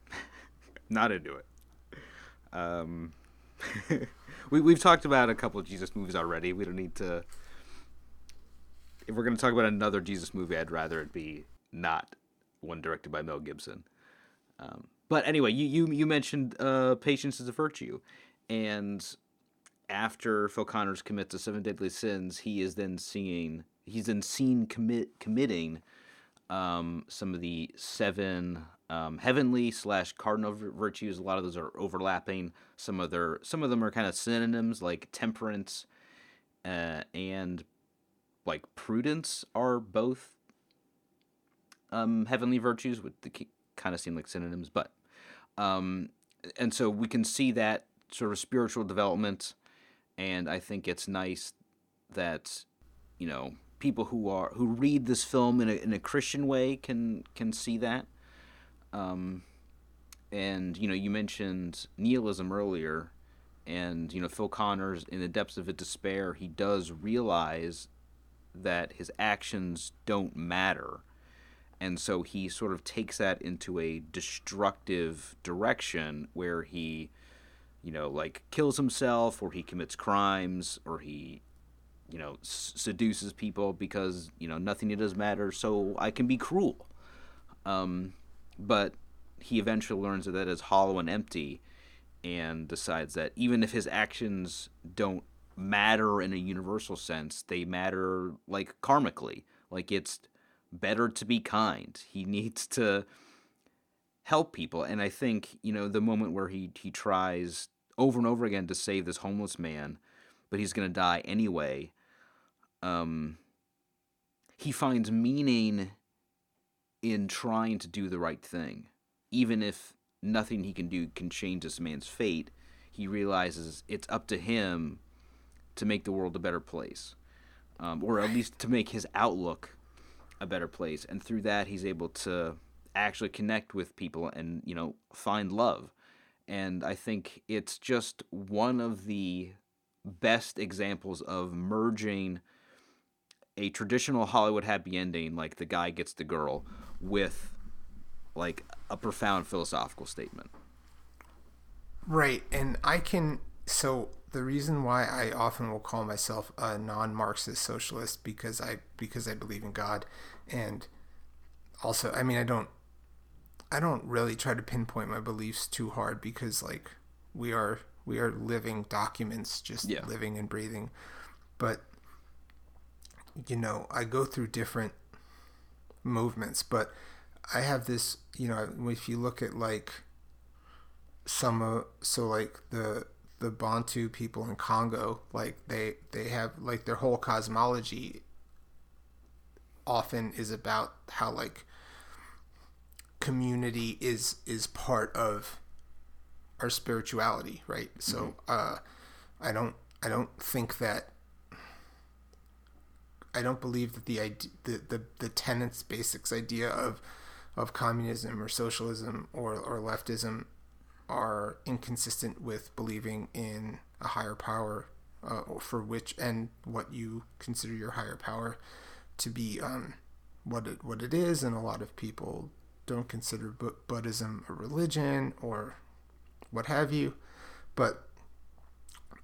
[0.89, 1.45] not into it.
[2.53, 3.13] Um,
[4.49, 6.53] we we've talked about a couple of Jesus movies already.
[6.53, 7.23] We don't need to.
[9.07, 12.15] If we're going to talk about another Jesus movie, I'd rather it be not
[12.61, 13.83] one directed by Mel Gibson.
[14.59, 17.99] Um, but anyway, you you you mentioned uh, patience is a virtue,
[18.49, 19.05] and
[19.89, 24.65] after Phil Connors commits the seven deadly sins, he is then seeing he's then seen
[24.65, 25.81] commit committing
[26.49, 31.17] um, some of the seven um, heavenly slash cardinal virtues.
[31.17, 32.53] A lot of those are overlapping.
[32.77, 35.85] Some of their some of them are kind of synonyms, like temperance
[36.63, 37.63] uh, and
[38.45, 40.31] like prudence are both
[41.91, 44.91] um, heavenly virtues, the kind of seem like synonyms, but
[45.57, 46.09] um,
[46.57, 49.53] and so we can see that sort of spiritual development,
[50.17, 51.53] and I think it's nice
[52.13, 52.65] that
[53.17, 56.75] you know people who are who read this film in a, in a Christian way
[56.75, 58.05] can can see that.
[58.93, 59.43] Um,
[60.31, 63.11] and you know, you mentioned nihilism earlier,
[63.65, 67.87] and you know, Phil Connors, in the depths of his despair, he does realize
[68.53, 71.01] that his actions don't matter,
[71.79, 77.09] and so he sort of takes that into a destructive direction where he,
[77.83, 81.41] you know, like kills himself, or he commits crimes, or he
[82.09, 85.57] you know, seduces people because you know nothing does matters.
[85.57, 86.87] So I can be cruel.
[87.65, 88.13] Um,
[88.59, 88.93] but
[89.39, 91.61] he eventually learns that that is hollow and empty,
[92.23, 95.23] and decides that even if his actions don't
[95.55, 99.43] matter in a universal sense, they matter like karmically.
[99.71, 100.19] Like it's
[100.71, 101.99] better to be kind.
[102.07, 103.05] He needs to
[104.23, 108.27] help people, and I think you know the moment where he he tries over and
[108.27, 109.97] over again to save this homeless man
[110.49, 111.91] but he's going to die anyway.
[112.81, 113.37] Um,
[114.57, 115.91] he finds meaning
[117.01, 118.87] in trying to do the right thing,
[119.31, 122.51] even if nothing he can do can change this man's fate.
[122.91, 124.99] He realizes it's up to him
[125.75, 127.15] to make the world a better place,
[127.79, 129.77] um, or at least to make his outlook
[130.39, 131.05] a better place.
[131.05, 132.57] And through that, he's able to
[132.95, 135.93] actually connect with people and you know find love.
[136.47, 139.53] And I think it's just one of the
[140.05, 142.39] best examples of merging
[143.57, 146.65] a traditional Hollywood happy ending, like the guy gets the girl,
[146.99, 147.51] with
[148.35, 150.51] like a profound philosophical statement.
[152.07, 153.39] Right, and I can.
[153.65, 159.27] So the reason why I often will call myself a non-Marxist socialist because I because
[159.27, 160.05] I believe in God,
[160.47, 160.87] and
[161.83, 162.69] also I mean I don't
[163.71, 166.91] I don't really try to pinpoint my beliefs too hard because like
[167.33, 170.05] we are we are living documents, just Yeah.
[170.05, 170.91] living and breathing,
[171.57, 171.81] but
[173.47, 174.93] you know I go through different
[176.03, 176.91] movements, but
[177.53, 179.91] I have this you know if you look at like
[181.25, 183.05] some of so like the
[183.39, 188.21] the Bantu people in Congo, like they they have like their whole cosmology
[189.87, 191.65] often is about how like
[193.19, 195.59] community is is part of
[196.59, 197.89] our spirituality, right?
[197.99, 198.77] So uh
[199.41, 201.09] I don't I don't think that
[203.35, 204.17] I don't believe that the
[204.63, 207.01] the, the the tenets basics idea of
[207.57, 210.45] of communism or socialism or, or leftism
[211.07, 214.87] are inconsistent with believing in a higher power
[215.23, 218.57] uh, for which and what you consider your higher power
[219.17, 219.93] to be um,
[220.43, 222.49] what it what it is, and a lot of people
[222.85, 223.49] don't consider
[223.87, 225.77] Buddhism a religion or
[226.51, 227.15] what have you.
[227.75, 228.07] But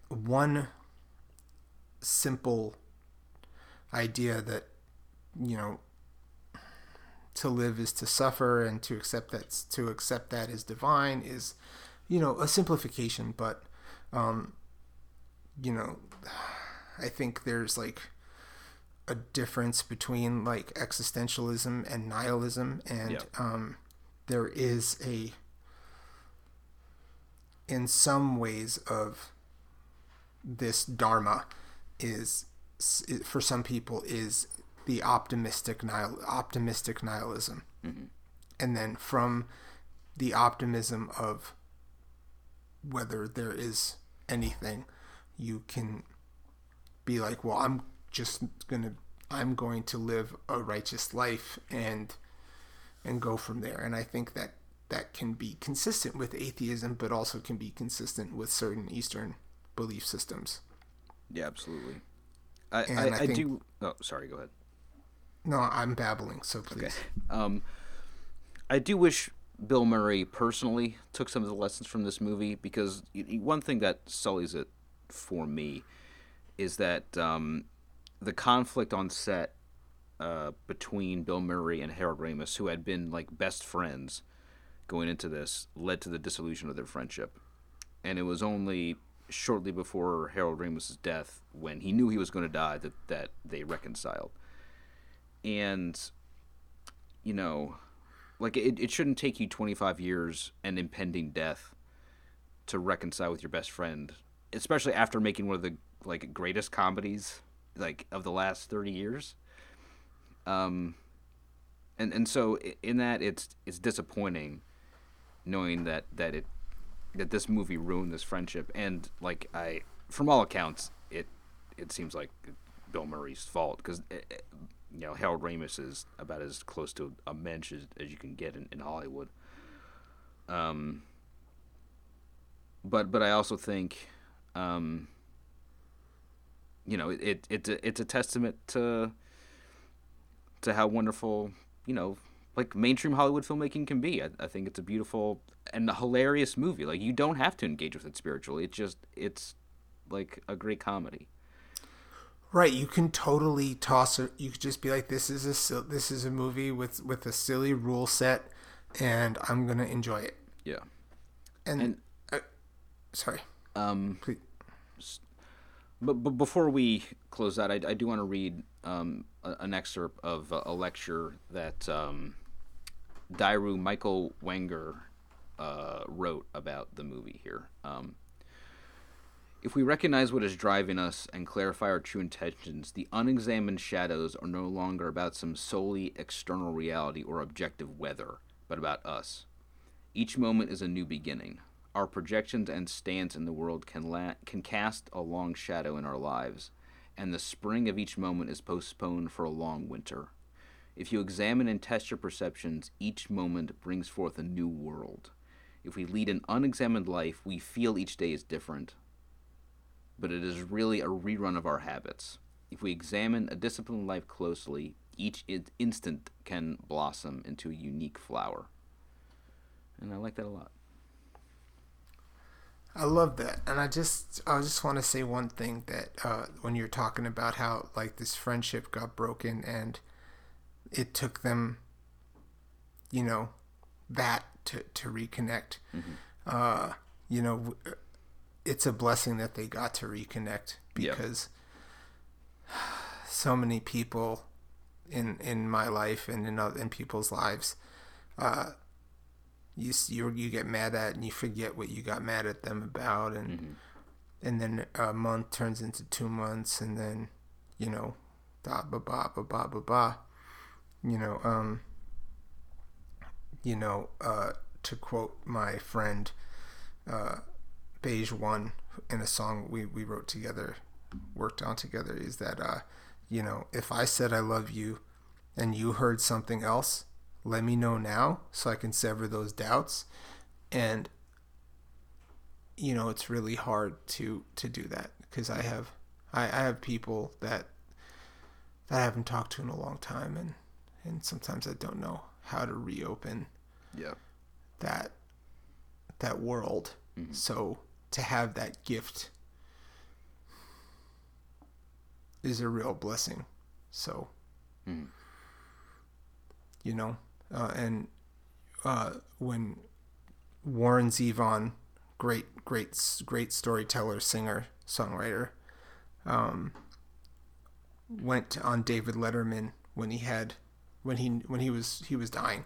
[0.09, 0.67] one
[1.99, 2.75] simple
[3.93, 4.67] idea that
[5.39, 5.79] you know
[7.33, 11.55] to live is to suffer and to accept that to accept that is divine is
[12.07, 13.63] you know a simplification but
[14.11, 14.53] um
[15.61, 15.97] you know
[16.99, 18.01] i think there's like
[19.07, 23.23] a difference between like existentialism and nihilism and yep.
[23.39, 23.75] um
[24.27, 25.31] there is a
[27.67, 29.31] in some ways of
[30.43, 31.45] this dharma
[31.99, 32.45] is
[33.23, 34.47] for some people is
[34.85, 38.05] the optimistic nihil, optimistic nihilism, mm-hmm.
[38.59, 39.45] and then from
[40.17, 41.53] the optimism of
[42.87, 43.95] whether there is
[44.27, 44.85] anything,
[45.37, 46.03] you can
[47.05, 48.93] be like, well, I'm just gonna,
[49.29, 52.13] I'm going to live a righteous life and
[53.03, 53.77] and go from there.
[53.77, 54.53] And I think that
[54.89, 59.35] that can be consistent with atheism, but also can be consistent with certain Eastern
[59.75, 60.59] belief systems.
[61.33, 61.95] Yeah, absolutely.
[62.71, 63.61] I, I, I, I think, do.
[63.81, 64.27] Oh, sorry.
[64.27, 64.49] Go ahead.
[65.43, 66.83] No, I'm babbling, so please.
[66.83, 66.93] Okay.
[67.29, 67.63] Um,
[68.69, 69.29] I do wish
[69.65, 74.01] Bill Murray personally took some of the lessons from this movie because one thing that
[74.05, 74.67] sullies it
[75.09, 75.83] for me
[76.57, 77.65] is that um,
[78.21, 79.55] the conflict on set
[80.19, 84.21] uh, between Bill Murray and Harold Ramis, who had been like best friends
[84.87, 87.39] going into this, led to the dissolution of their friendship.
[88.03, 88.95] And it was only
[89.31, 93.29] shortly before Harold Ramis's death, when he knew he was going to die, that that
[93.43, 94.31] they reconciled.
[95.43, 95.99] And
[97.23, 97.75] you know
[98.39, 101.75] like it, it shouldn't take you 25 years and impending death
[102.67, 104.13] to reconcile with your best friend
[104.53, 107.41] especially after making one of the like greatest comedies
[107.77, 109.35] like of the last 30 years.
[110.45, 110.95] Um
[111.97, 114.61] and and so in that it's it's disappointing
[115.45, 116.45] knowing that that it
[117.15, 121.27] that this movie ruined this friendship and like i from all accounts it
[121.77, 122.29] it seems like
[122.91, 124.01] bill murray's fault because
[124.93, 128.35] you know Harold Ramis is about as close to a mensch as, as you can
[128.35, 129.29] get in, in Hollywood.
[130.49, 131.03] Um,
[132.83, 134.09] but but I also think,
[134.55, 135.07] um,
[136.85, 139.11] you know, it, it it's a, it's a testament to
[140.61, 141.51] to how wonderful
[141.85, 142.17] you know
[142.55, 144.21] like mainstream Hollywood filmmaking can be.
[144.21, 145.41] I, I think it's a beautiful
[145.73, 146.85] and hilarious movie.
[146.85, 148.65] Like you don't have to engage with it spiritually.
[148.65, 149.55] It's just it's
[150.09, 151.27] like a great comedy.
[152.53, 154.31] Right, you can totally toss it.
[154.37, 157.31] You could just be like, "This is a this is a movie with with a
[157.31, 158.43] silly rule set,
[158.99, 160.35] and I'm gonna enjoy it."
[160.65, 160.79] Yeah,
[161.65, 161.97] and, and
[162.33, 162.39] uh,
[163.13, 163.39] sorry,
[163.73, 164.37] um, Please.
[166.01, 169.73] But, but before we close out, I, I do want to read um, a, an
[169.73, 172.33] excerpt of a, a lecture that um,
[173.31, 175.03] Dairyu Michael Wenger
[175.57, 177.69] uh, wrote about the movie here.
[177.83, 178.15] Um,
[179.63, 184.35] if we recognize what is driving us and clarify our true intentions, the unexamined shadows
[184.35, 189.45] are no longer about some solely external reality or objective weather, but about us.
[190.15, 191.59] Each moment is a new beginning.
[191.93, 196.05] Our projections and stance in the world can, la- can cast a long shadow in
[196.05, 196.71] our lives,
[197.15, 200.29] and the spring of each moment is postponed for a long winter.
[200.95, 205.31] If you examine and test your perceptions, each moment brings forth a new world.
[205.83, 208.93] If we lead an unexamined life, we feel each day is different,
[210.19, 212.37] but it is really a rerun of our habits.
[212.69, 215.43] If we examine a disciplined life closely, each
[215.79, 218.67] instant can blossom into a unique flower.
[219.99, 220.71] And I like that a lot.
[222.93, 226.45] I love that, and I just I just want to say one thing that uh,
[226.59, 229.97] when you're talking about how like this friendship got broken and
[230.91, 231.77] it took them,
[233.11, 233.49] you know,
[234.09, 235.77] that to to reconnect.
[235.95, 236.11] Mm-hmm.
[236.45, 236.93] Uh,
[237.29, 237.75] you know,
[238.65, 241.49] it's a blessing that they got to reconnect because
[242.67, 242.77] yep.
[243.27, 244.43] so many people
[245.09, 247.75] in in my life and in in people's lives
[248.37, 248.71] uh,
[249.75, 252.81] you you you get mad at and you forget what you got mad at them
[252.83, 253.73] about and mm-hmm.
[254.41, 257.27] and then a month turns into two months and then
[257.77, 258.15] you know
[258.63, 260.17] da ba ba ba ba ba ba
[261.03, 261.81] you know um
[263.63, 264.51] you know uh
[264.83, 266.31] to quote my friend
[267.09, 267.35] uh
[268.01, 268.71] Beige One
[269.09, 270.77] in a song we, we wrote together,
[271.35, 272.79] worked on together, is that, uh,
[273.29, 274.99] you know, if I said I love you
[275.55, 277.05] and you heard something else,
[277.43, 280.05] let me know now so I can sever those doubts.
[280.71, 281.09] And,
[282.77, 285.91] you know it's really hard to to do that because I have
[286.33, 287.67] I, I have people that
[288.87, 290.53] that I haven't talked to in a long time and
[291.03, 293.47] and sometimes I don't know how to reopen
[293.93, 294.13] Yeah.
[294.79, 295.11] that
[296.19, 296.95] that world.
[297.31, 297.77] So
[298.11, 299.29] to have that gift
[302.43, 303.45] is a real blessing.
[303.91, 304.29] So
[304.87, 305.07] Mhm.
[306.83, 307.17] you know,
[307.53, 308.07] uh, and
[308.83, 309.79] uh, when
[310.63, 311.73] Warren Zevon,
[312.17, 315.49] great, great, great storyteller, singer, songwriter,
[316.25, 316.73] um,
[318.09, 320.55] went on David Letterman when he had,
[321.03, 322.65] when he when he was he was dying,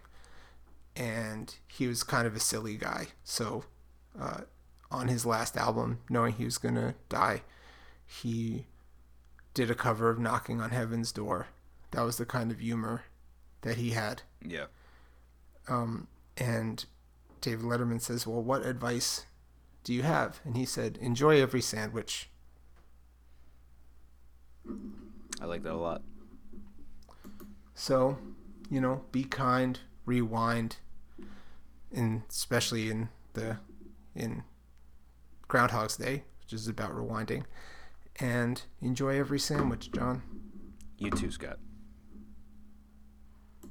[0.96, 3.08] and he was kind of a silly guy.
[3.24, 3.66] So,
[4.20, 4.42] uh,
[4.92, 7.44] on his last album, knowing he was gonna die,
[8.06, 8.66] he
[9.54, 11.48] did a cover of "Knocking on Heaven's Door."
[11.92, 13.04] That was the kind of humor
[13.62, 14.22] that he had.
[14.46, 14.66] Yeah.
[15.68, 16.08] Um,
[16.38, 16.86] and
[17.42, 19.26] David Letterman says, Well, what advice
[19.84, 20.40] do you have?
[20.44, 22.30] And he said, Enjoy every sandwich.
[25.42, 26.02] I like that a lot.
[27.76, 28.18] So,
[28.70, 30.78] you know, be kind, rewind,
[31.94, 33.58] and especially in the
[34.16, 34.44] in
[35.48, 37.44] Groundhog's Day, which is about rewinding,
[38.20, 40.24] and enjoy every sandwich, John.
[40.98, 41.60] You too, Scott.